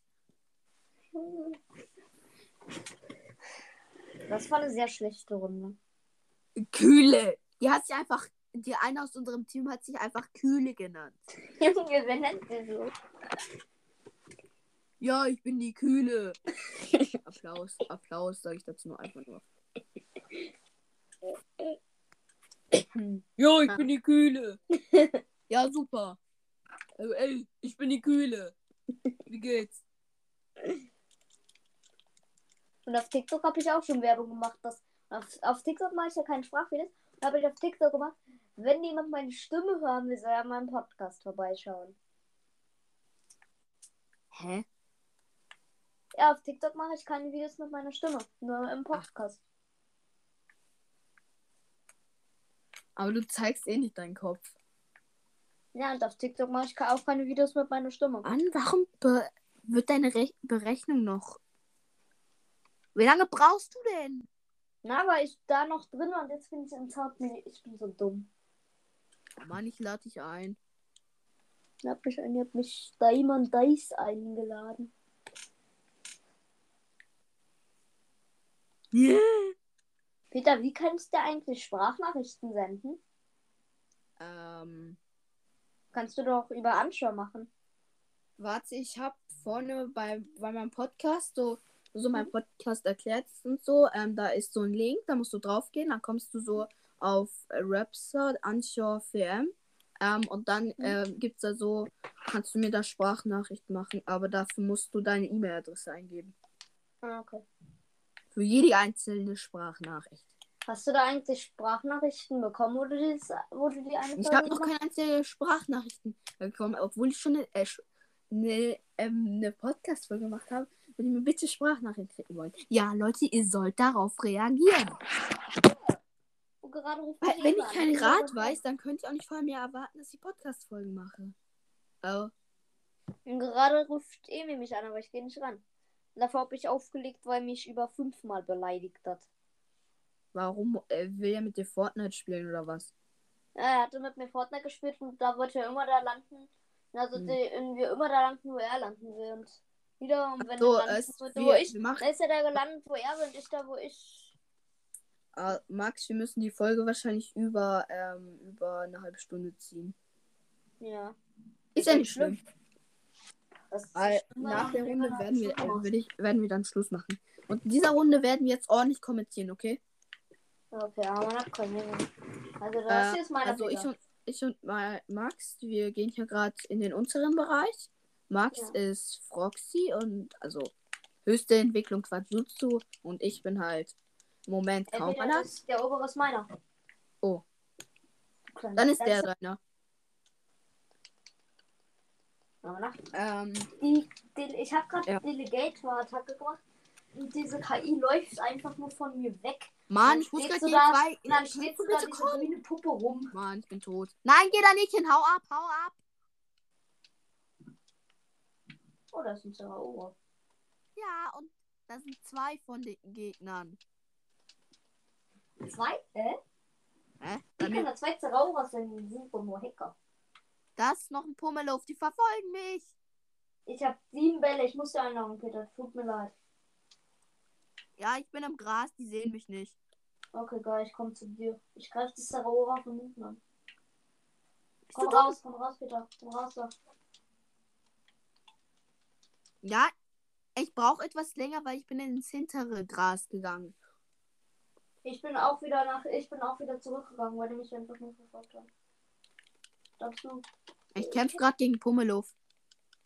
[4.29, 5.77] Das war eine sehr schlechte Runde.
[6.71, 7.39] Kühle.
[7.61, 11.17] Die hat sich einfach, die eine aus unserem Team hat sich einfach Kühle genannt.
[11.61, 12.91] Junge, wer nennt die so?
[15.01, 16.33] Ja, ich bin die Kühle.
[17.25, 19.43] Applaus, Applaus, sage ich dazu nur einfach nur.
[23.37, 24.59] Ja, ich bin die Kühle.
[25.51, 26.19] Ja, super.
[26.99, 28.55] Also, ey, ich bin die Kühle.
[29.25, 29.83] Wie geht's?
[32.85, 34.59] Und auf TikTok habe ich auch schon Werbung gemacht.
[34.61, 36.91] Dass, auf, auf TikTok mache ich ja keinen Sprachvideos.
[37.21, 38.15] Da habe ich auf TikTok gemacht,
[38.57, 41.97] wenn jemand meine Stimme hören will, soll er an meinem Podcast vorbeischauen.
[44.33, 44.67] Hä?
[46.19, 48.19] Ja, auf TikTok mache ich keine Videos mit meiner Stimme.
[48.41, 49.41] Nur im Podcast.
[52.97, 54.53] Aber du zeigst eh nicht deinen Kopf.
[55.75, 58.21] Ja, und auf TikTok mache ich auch keine Videos mit meiner Stimme.
[58.23, 58.89] Mann, warum
[59.63, 61.39] wird deine Re Berechnung noch?
[62.95, 64.27] Wie lange brauchst du denn?
[64.83, 67.43] Na, weil ich da noch drin war und jetzt bin ich im Soundmenü.
[67.45, 68.29] Ich bin so dumm.
[69.47, 70.57] Mann, ich lade dich ein.
[71.81, 74.93] Ich hab mich, ich hab mich Diamond Dice eingeladen.
[80.31, 82.99] Peter, wie kannst du eigentlich Sprachnachrichten senden?
[84.21, 84.97] Ähm,
[85.93, 87.51] Kannst du doch über Anschau machen.
[88.37, 91.59] warte, ich habe vorne bei, bei meinem Podcast so,
[91.95, 95.39] so mein Podcast erklärt und so, ähm, da ist so ein Link, da musst du
[95.39, 96.67] draufgehen, dann kommst du so
[97.01, 99.49] auf äh, Rapstar, Anchor FM.
[100.01, 101.89] Ähm, und dann ähm, gibt's da so,
[102.27, 106.35] kannst du mir da Sprachnachrichten machen, aber dafür musst du deine E-Mail-Adresse eingeben.
[107.01, 107.43] Ah, okay.
[108.39, 110.25] Für jede einzelne Sprachnachricht.
[110.65, 114.49] Hast du da eigentlich Sprachnachrichten bekommen, wo du, dieses, wo du die eine Ich habe
[114.49, 117.67] noch keine einzige Sprachnachrichten bekommen, obwohl ich schon eine, äh,
[118.31, 120.69] eine, ähm, eine Podcast-Folge gemacht habe.
[120.97, 122.55] Wenn ihr mir bitte Sprachnachrichten schicken wollt.
[122.69, 124.89] Ja, Leute, ihr sollt darauf reagieren.
[126.63, 130.15] Weil, wenn ich keinen Rat weiß, dann könnt ihr auch nicht von mir erwarten, dass
[130.15, 131.33] ich Podcast-Folgen mache.
[132.05, 132.29] Oh.
[133.25, 135.61] Und gerade ruft Emi mich an, aber ich gehe nicht ran.
[136.19, 139.21] Davor habe ich aufgelegt, weil mich über fünfmal beleidigt hat.
[140.33, 142.95] Warum äh, will er mit dir Fortnite spielen oder was?
[143.55, 146.49] Ja, Er hatte mit mir Fortnite gespielt und da wollte er immer da landen.
[146.93, 147.27] Also Hm.
[147.27, 149.33] die, irgendwie immer da landen, wo er landen will.
[149.33, 149.49] Und
[150.01, 151.75] wieder, und wenn So, er landen es, wir, wo ich.
[151.75, 154.37] wir machen, Da ist er da gelandet, wo er will und ich da, wo ich.
[155.37, 159.95] äh, Max, wir müssen die Folge wahrscheinlich über, ähm, über eine halbe Stunde ziehen.
[160.81, 161.15] Ja.
[161.75, 162.37] Ist ja nicht schlimm.
[162.37, 162.58] Schlimm,
[164.35, 167.19] nach der Runde werden wir, äh, ich, werden wir dann Schluss machen.
[167.49, 169.81] Und in dieser Runde werden wir jetzt ordentlich kommentieren, okay?
[170.71, 171.83] Okay, aber keine
[172.61, 176.11] Also Äh, das hier ist meine also ich und, ich und Ma- Max, wir gehen
[176.11, 177.91] hier gerade in den unteren Bereich.
[178.29, 178.81] Max Ja.
[178.81, 180.61] ist Froxy und also
[181.25, 183.95] höchste Entwicklung Quadzutsu und ich bin halt
[184.47, 185.41] im Moment kaum Entweder einer.
[185.41, 186.47] ist der obere ist meiner.
[187.23, 187.43] Oh.
[188.75, 189.35] Dann ist der Scheiße.
[189.41, 189.61] deiner.
[193.13, 195.21] Ähm, Die, die, ich habe gerade Ja.
[195.21, 196.59] Delegator-Attacke gemacht.
[197.15, 199.71] Und diese KI läuft einfach nur von mir weg.
[199.89, 201.19] Mann, ich muss gerade so da- zwei.
[201.25, 203.31] Dann steht du so da diese grüne Puppe rum.
[203.33, 204.11] Mann, ich bin tot.
[204.25, 205.11] Nein, geh da nicht hin.
[205.11, 205.93] Hau ab, hau ab.
[209.13, 210.15] Oh, das ist ein Zeraora.
[210.97, 211.51] Ja, und
[211.87, 213.79] da sind zwei von den Gegnern.
[215.71, 215.99] Zwei?
[216.13, 216.35] Äh?
[217.21, 217.39] Hä?
[217.59, 218.91] Wie kann da zwei Zerauras sein?
[218.97, 219.97] Die sind doch nur Hacker.
[220.79, 222.85] Das ist noch ein Pummeluff, die verfolgen mich.
[223.65, 224.65] Ich habe sieben Bälle.
[224.65, 225.69] Ich muss dir einloggen, Peter.
[225.75, 226.33] Tut mir leid.
[227.97, 229.77] Ja, ich bin im Gras, die sehen mich nicht.
[230.31, 230.87] Okay, geil.
[230.87, 231.61] Ich komme zu dir.
[231.75, 233.43] Ich greife das Zeraora von hinten an.
[234.87, 236.09] Bist Komm raus, komm raus, Peter.
[236.21, 236.69] Komm raus da.
[239.63, 239.89] Ja,
[240.55, 243.75] ich brauche etwas länger, weil ich bin ins hintere Gras gegangen.
[245.03, 246.05] Ich bin auch wieder nach.
[246.05, 248.69] Ich bin auch wieder zurückgegangen, weil die mich einfach nur verfolgt haben.
[249.99, 250.41] Glaubst du?
[250.95, 252.35] Ich kämpfe gerade gegen Pummeluff.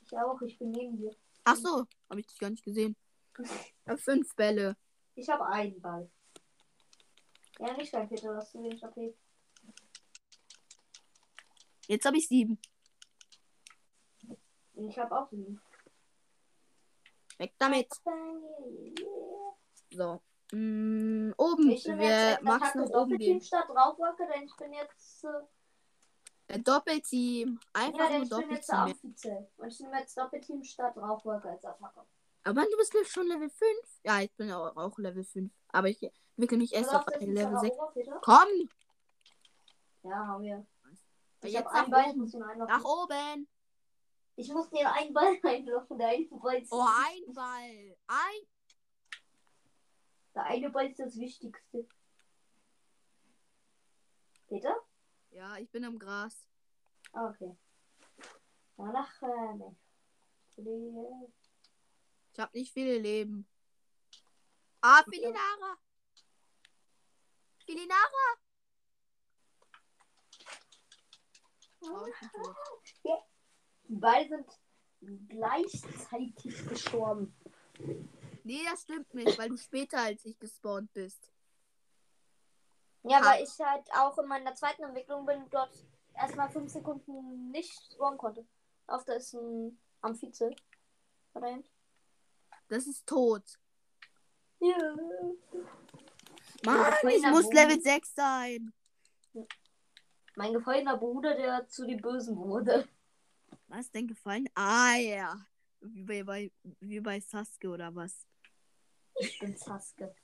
[0.00, 0.40] Ich auch.
[0.42, 1.10] Ich bin neben dir.
[1.44, 2.96] Ach so, habe ich dich gar nicht gesehen.
[3.96, 4.76] Fünf Bälle.
[5.14, 6.10] Ich habe einen Ball.
[7.58, 9.14] Ja, nicht dein Peter, das ist zu wenig AP.
[11.88, 12.58] Jetzt habe ich sieben.
[14.74, 15.60] Ich habe auch sieben.
[17.38, 17.88] Weg damit.
[19.90, 20.22] So.
[20.52, 21.70] Mm, oben.
[21.70, 23.40] Ich Wir jetzt Attacke nach oben gehen.
[23.40, 25.24] statt Raufwacke, denn ich bin jetzt.
[25.24, 25.28] Äh,
[26.58, 27.58] Doppelteam.
[27.72, 28.94] Einfach Ja, nur Doppelteam.
[29.56, 32.04] Und ich nehme jetzt Doppelteam statt Rauchwolke als Attacke.
[32.44, 33.70] Aber du bist schon Level 5.
[34.04, 35.52] Ja, ich bin auch, auch Level 5.
[35.68, 37.76] Aber ich entwickle mich erst Pass auf auf, Level aber 6.
[37.76, 38.20] Ober.
[38.22, 38.68] Komm!
[40.02, 40.66] Ja, haben wir.
[41.44, 42.18] Ich jetzt nach ich oben.
[42.18, 42.74] muss ihn einlochen.
[42.74, 43.48] Nach oben.
[44.36, 45.98] Ich muss dir einen Ball einlochen.
[45.98, 47.96] Der eine Ball ist, Oh, ein Ball.
[48.08, 48.46] Ein.
[50.34, 51.86] der eine Ball ist das Wichtigste.
[54.48, 54.76] Peter?
[55.32, 56.46] Ja, ich bin am Gras.
[57.12, 57.56] Okay.
[58.76, 59.72] Danach, äh,
[62.32, 63.46] Ich habe nicht viele Leben.
[64.82, 65.78] Ah, Filinara.
[67.64, 68.36] Filinara.
[71.80, 72.06] Oh.
[73.88, 74.44] Die beiden
[75.00, 77.34] sind gleichzeitig gestorben.
[78.44, 81.32] Nee, das stimmt nicht, weil du später als ich gespawnt bist.
[83.04, 85.72] Ja, weil ich halt auch in meiner zweiten Entwicklung bin und dort
[86.14, 88.46] erstmal fünf Sekunden nicht spawnen konnte.
[88.86, 90.50] Auf da ist ein Amphize.
[92.68, 93.58] Das ist tot.
[94.60, 94.76] Ja.
[96.64, 97.52] Mann, ich muss.
[97.52, 98.72] Level 6 sein.
[100.36, 102.88] Mein gefallener Bruder, der zu den Bösen wurde.
[103.66, 104.48] Was denn gefallen?
[104.54, 105.36] Ah, ja.
[105.80, 108.26] Wie bei, wie bei Sasuke oder was?
[109.16, 110.14] Ich bin Saske.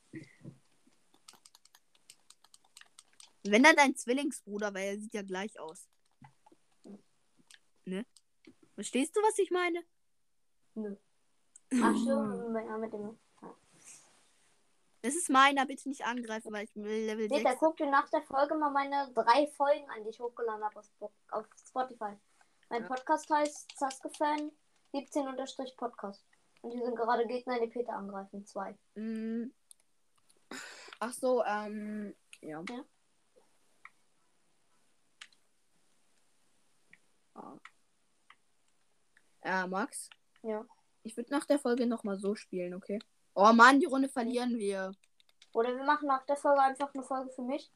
[3.50, 5.88] Wenn dann dein Zwillingsbruder, weil er sieht ja gleich aus.
[7.84, 8.04] Ne?
[8.74, 9.82] Verstehst du, was ich meine?
[10.74, 10.96] Nö.
[11.72, 13.18] Ach stimmt, ja, mit dem.
[15.02, 17.60] Das ist meiner, bitte nicht angreifen, weil ich will Level Peter, 6.
[17.60, 20.86] guck dir nach der Folge mal meine drei Folgen an, die ich hochgeladen habe auf
[20.86, 22.16] Spo- auf Spotify.
[22.68, 22.88] Mein Ja.
[22.88, 24.50] Podcast heißt Saske-Fan
[24.92, 26.24] 17-Podcast.
[26.62, 28.44] Und die sind gerade Gegner, die Peter angreifen.
[28.44, 28.76] Zwei.
[28.96, 29.52] Mm.
[30.98, 32.62] Ach so, ähm, ja.
[32.68, 32.84] Ja.
[37.38, 37.56] Ah.
[39.42, 40.10] Äh, Max,
[40.42, 40.64] Ja.
[41.04, 42.98] ich würde nach der Folge nochmal so spielen, okay?
[43.34, 44.92] Oh Mann, die Runde verlieren wir.
[45.52, 47.70] Oder wir machen nach der Folge einfach eine Folge für mich.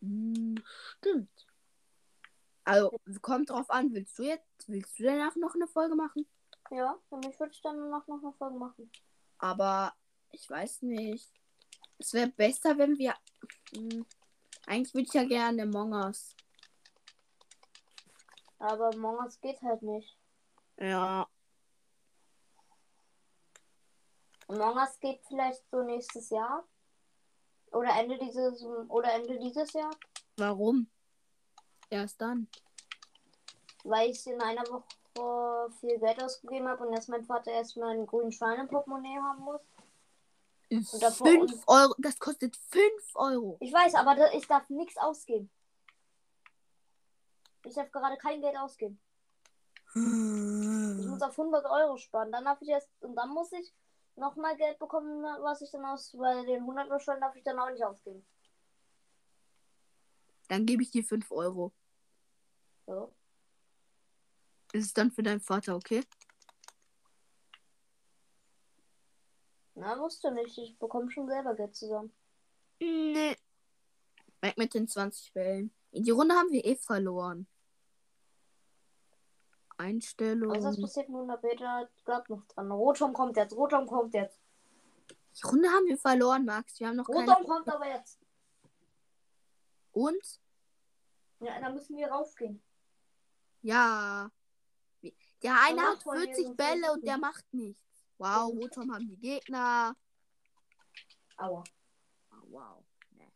[0.00, 0.54] Hm,
[0.98, 1.46] stimmt.
[2.64, 6.26] Also, kommt drauf an, willst du jetzt, willst du danach noch eine Folge machen?
[6.70, 8.90] Ja, für mich würde ich dann danach noch eine Folge machen.
[9.38, 9.92] Aber
[10.30, 11.30] ich weiß nicht.
[11.98, 13.14] Es wäre besser, wenn wir.
[13.74, 14.06] Hm,
[14.66, 16.34] eigentlich würde ich ja gerne Among Us.
[18.64, 20.16] Aber morgens geht halt nicht.
[20.78, 21.28] Ja.
[24.48, 26.64] Among geht vielleicht so nächstes Jahr.
[27.72, 29.90] Oder Ende dieses oder Ende dieses Jahr.
[30.38, 30.88] Warum?
[31.90, 32.48] Erst dann.
[33.84, 38.06] Weil ich in einer Woche viel Geld ausgegeben habe und jetzt mein Vater erstmal einen
[38.06, 39.60] grünen Schein im Portemonnaie haben muss.
[41.00, 41.94] davor- 5 Euro.
[41.98, 43.58] Das kostet 5 Euro.
[43.60, 45.50] Ich weiß, aber da- ich darf nichts ausgeben.
[47.64, 49.00] Ich darf gerade kein Geld ausgeben.
[49.94, 52.32] Ich muss auf 100 Euro sparen.
[52.32, 53.72] Dann darf ich erst und dann muss ich
[54.16, 57.58] nochmal Geld bekommen, was ich dann aus, weil den 100 Euro Schein darf ich dann
[57.58, 58.26] auch nicht ausgeben.
[60.48, 61.72] Dann gebe ich dir 5 Euro.
[62.86, 63.14] So.
[64.72, 66.04] Ist es dann für deinen Vater, okay?
[69.74, 70.58] Na, musst du nicht.
[70.58, 72.12] Ich bekomme schon selber Geld zusammen.
[72.80, 73.36] Nee.
[74.40, 75.74] Weg mit den 20 Bällen.
[75.92, 77.46] In die Runde haben wir eh verloren.
[79.76, 80.50] Einstellung.
[80.50, 81.88] Was ist passiert mit 100 Meter?
[82.04, 82.70] Glaubt noch dran.
[82.70, 83.54] Rotom kommt jetzt.
[83.54, 84.40] Rotom kommt jetzt.
[85.36, 86.78] Die Runde haben wir verloren, Max.
[86.78, 87.30] Wir haben noch keine.
[87.30, 88.20] Rotom kommt aber jetzt.
[89.92, 90.40] Und?
[91.40, 92.62] Ja, da müssen wir raufgehen.
[93.62, 94.30] Ja.
[95.42, 97.04] Der eine hat von mir 40 so Bälle und 40.
[97.04, 97.82] der macht nichts.
[98.18, 99.96] Wow, Rotom haben die Gegner.
[101.36, 101.64] Aua.
[102.30, 102.84] Oh, wow.
[103.10, 103.32] Nee.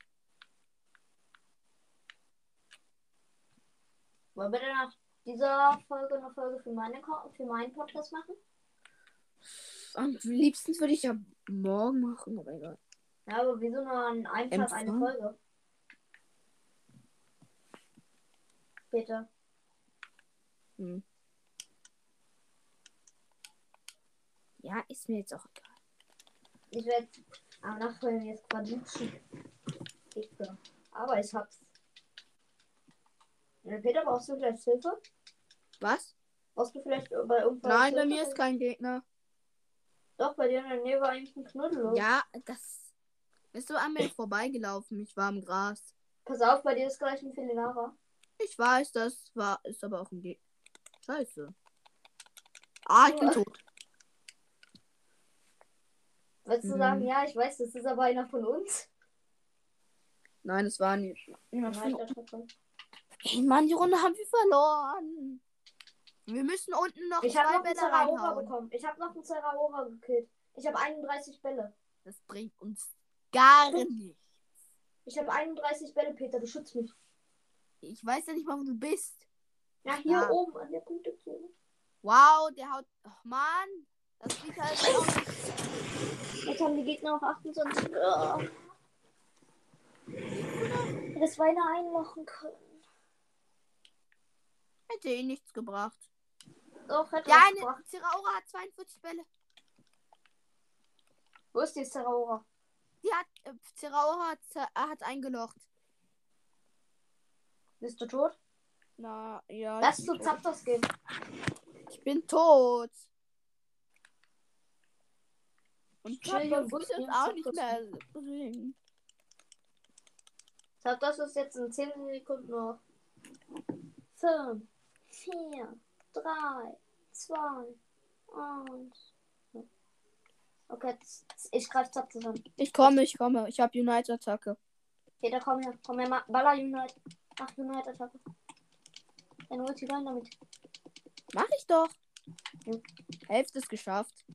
[4.35, 4.93] Wollen wir denn nach
[5.29, 7.03] dieser Folge eine Folge für, meine,
[7.37, 8.35] für meinen Podcast machen?
[9.95, 11.15] Am liebsten würde ich ja
[11.49, 12.79] morgen machen, aber egal.
[13.27, 14.99] Ja, aber wieso nur an einem Tag eine?
[14.99, 15.39] Folge?
[18.91, 19.29] Bitte.
[20.79, 21.03] Hm.
[24.61, 25.77] Ja, ist mir jetzt auch egal.
[26.71, 27.09] Ich werde
[27.63, 28.45] am Nachhinein jetzt.
[30.15, 30.59] Egal.
[30.93, 31.61] Aber ich hab's.
[33.65, 35.01] Ja, Peter, brauchst du vielleicht Hilfe?
[35.81, 36.17] Was?
[36.55, 39.05] Brauchst du vielleicht bei irgendwas Nein, bei mir ist kein Gegner.
[40.17, 41.97] Doch, bei dir in der Nähe war eigentlich ein Knuddel.
[41.97, 42.93] Ja, das
[43.53, 44.99] ist so an mir vorbeigelaufen.
[44.99, 45.95] Ich war im Gras.
[46.25, 47.97] Pass auf, bei dir ist gleich ein Felinara.
[48.39, 50.45] Ich weiß, das war, ist aber auch ein Gegner.
[51.07, 51.55] Scheiße.
[52.87, 53.59] Ah, ich bin tot.
[56.45, 56.79] Willst du Mhm.
[56.79, 58.89] sagen, ja, ich weiß, das ist aber einer von uns?
[60.43, 61.29] Nein, es war nicht.
[61.51, 62.47] Ja, Leiter-Attacke.
[63.25, 65.41] Ey, Mann, die Runde haben wir verloren.
[66.31, 68.45] Wir müssen unten noch Ich zwei habe noch einen Bälle reinhauen.
[68.45, 68.71] bekommen.
[68.73, 70.29] Ich habe noch einen Zeraora gekillt.
[70.57, 71.75] Ich habe 31 Bälle.
[72.05, 72.87] Das bringt uns
[73.33, 73.95] gar nichts.
[75.07, 76.39] Ich habe 31 Bälle, Peter.
[76.39, 76.93] Beschütz mich.
[77.81, 79.27] Ich weiß ja nicht mal, wo du bist.
[79.85, 80.31] Ja, hier Ja.
[80.31, 81.49] oben an der Punktezone.
[82.03, 82.87] Wow, der haut.
[83.05, 83.87] Ach, Mann.
[84.19, 85.07] Das sieht halt aus.
[86.45, 87.89] Jetzt haben die Gegner auch 28.
[87.95, 88.43] Oh.
[91.21, 92.83] Das Weine einmachen können.
[94.89, 95.97] Hätte eh nichts gebracht.
[96.89, 97.85] Doch, hätte Der was eine.
[97.85, 99.23] Zeraora hat 42 Bälle.
[101.53, 102.45] Wo ist die Zeraora?
[103.03, 104.39] Die hat, äh, Zeraora hat,
[104.75, 105.57] er hat eingelocht.
[107.79, 108.39] Bist du tot?
[108.97, 109.79] Na, ja.
[109.81, 110.81] Lass zu Zapdos gehen.
[111.91, 112.91] ich bin tot.
[116.03, 118.75] Und Zapdos ja, uns auch nicht mehr bringen.
[120.79, 122.81] Zapdos ist jetzt in 10 Sekunden noch.
[124.15, 124.67] 5,
[125.11, 125.81] 4,
[126.13, 126.77] 3,
[127.13, 127.35] 2,
[128.35, 129.15] 1.
[130.71, 132.43] Okay, jetzt- ich greife Zapdos an.
[132.57, 133.49] Ich komme, ich komme.
[133.49, 134.57] Ich habe Unite-Attacke.
[135.21, 135.73] Peter, komm her.
[135.85, 136.95] Komm her, Baller Unite.
[137.41, 138.19] Ach, Unite-Attacke.
[139.49, 140.29] Dein Ulti rein damit.
[141.35, 141.89] Mach ich doch.
[142.65, 142.83] Hm.
[143.29, 144.27] Hälfte ist geschafft.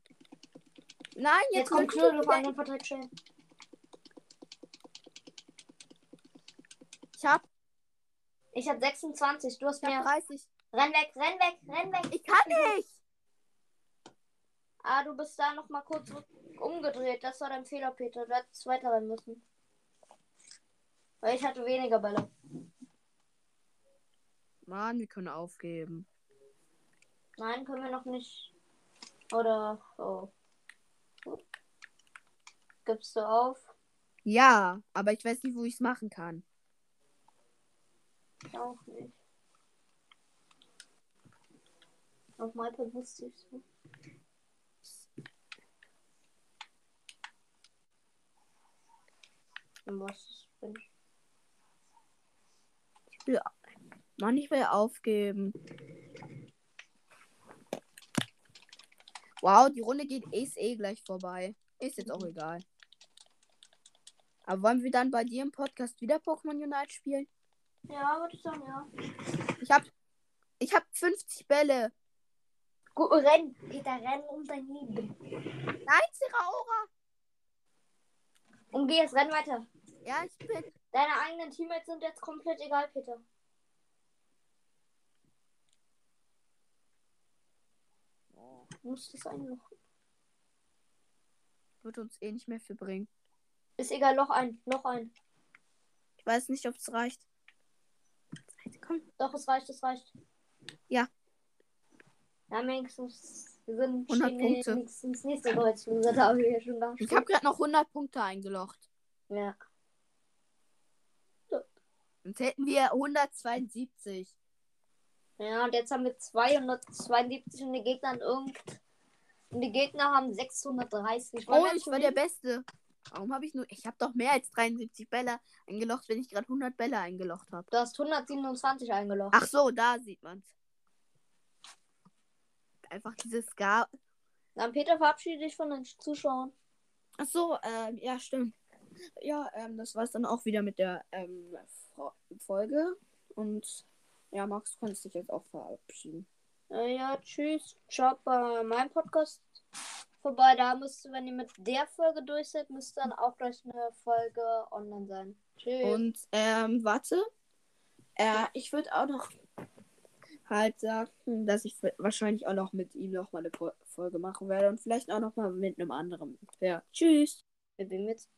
[1.16, 3.10] Nein, jetzt, Jetzt kommt Knödel auf einen Shane.
[7.16, 7.42] Ich hab,
[8.52, 10.02] Ich hab 26, du hast ich mehr.
[10.02, 10.48] 30.
[10.74, 12.14] Renn weg, renn weg, renn weg.
[12.14, 12.88] Ich kann nicht.
[14.82, 16.10] Ah, du bist da noch mal kurz
[16.58, 17.22] umgedreht.
[17.22, 18.26] Das war dein Fehler, Peter.
[18.26, 19.46] Du hättest weiter rennen müssen.
[21.20, 22.28] Weil ich hatte weniger Bälle.
[24.66, 26.08] Mann, wir können aufgeben.
[27.36, 28.52] Nein, können wir noch nicht.
[29.32, 29.80] Oder.
[29.96, 30.28] Oh.
[32.84, 33.58] Gibst du auf?
[34.24, 36.42] Ja, aber ich weiß nicht, wo ich es machen kann.
[38.44, 39.23] Ich auch nicht.
[42.44, 43.62] Auf MyPad wusste ich so.
[49.86, 50.90] Was bin ich?
[53.12, 53.40] Ich will,
[54.18, 55.54] Mann, ich will aufgeben.
[59.40, 61.56] Wow, die Runde geht ist eh gleich vorbei.
[61.78, 62.60] Ist jetzt auch egal.
[64.42, 67.26] Aber wollen wir dann bei dir im Podcast wieder Pokémon Unite spielen?
[67.84, 68.86] Ja, würde ich sagen, ja.
[69.62, 69.82] Ich hab,
[70.58, 71.90] ich hab 50 Bälle.
[72.94, 75.16] Gut, renn, Peter, renn um dein Leben.
[75.20, 76.86] Nein, Zeraora.
[78.70, 79.66] Umgeh jetzt, renn weiter.
[80.04, 80.72] Ja, ich bin.
[80.92, 83.20] Deine eigenen Teammates sind jetzt komplett egal, Peter.
[88.84, 89.72] Du musst das einloch.
[91.82, 93.08] Wird uns eh nicht mehr viel bringen.
[93.76, 95.12] Ist egal, Loch ein, Loch ein.
[96.16, 97.26] Ich weiß nicht, ob es reicht.
[98.80, 99.02] Komm.
[99.18, 100.12] Doch, es reicht, es reicht.
[100.88, 101.08] Ja.
[102.50, 104.76] Ja, wenigstens, wir sind 100 stehen Punkte.
[104.76, 107.90] wenigstens nicht so Kreuzloser, da habe ich ja schon gar Ich habe gerade noch 100
[107.92, 108.78] Punkte eingelocht.
[109.28, 109.56] Ja.
[112.22, 114.34] Sonst hätten wir 172.
[115.38, 118.58] Ja, und jetzt haben wir 272 und die Gegner haben irgend.
[119.50, 121.46] Und die Gegner haben 630.
[121.48, 122.12] Oh, Wollen wir ich war der?
[122.12, 122.64] Beste.
[123.10, 123.66] Warum habe ich nur.
[123.68, 125.38] Ich habe doch mehr als 73 Bälle
[125.68, 127.66] eingelocht, wenn ich gerade 100 Bälle eingelocht habe.
[127.70, 129.34] Du hast 127 eingeloggt.
[129.36, 130.54] Ach so, da sieht man's.
[132.94, 133.88] Einfach dieses Gar.
[134.54, 136.52] Dann Peter, verabschiede dich von den Zuschauern.
[137.18, 138.54] Ach so, ähm, ja, stimmt.
[139.20, 141.56] Ja, ähm, das war's dann auch wieder mit der ähm,
[142.38, 142.96] Folge.
[143.34, 143.84] Und
[144.30, 146.24] ja, Max, du kannst dich jetzt auch verabschieden.
[146.70, 147.74] Äh, ja, tschüss.
[147.88, 149.42] Schaut bei meinem Podcast
[150.22, 150.54] vorbei.
[150.54, 154.66] Da müsste, wenn ihr mit der Folge durch seid, müsste dann auch gleich eine Folge
[154.70, 155.36] online sein.
[155.56, 155.84] Tschüss.
[155.84, 157.20] Und ähm, warte.
[158.14, 159.28] Äh, ich würde auch noch
[160.48, 161.10] halt sagen,
[161.46, 164.80] dass ich wahrscheinlich auch noch mit ihm noch mal eine Fo- Folge machen werde und
[164.80, 166.38] vielleicht auch noch mal mit einem anderen.
[166.60, 167.44] Ja, tschüss.
[167.78, 168.28] Mit wem jetzt?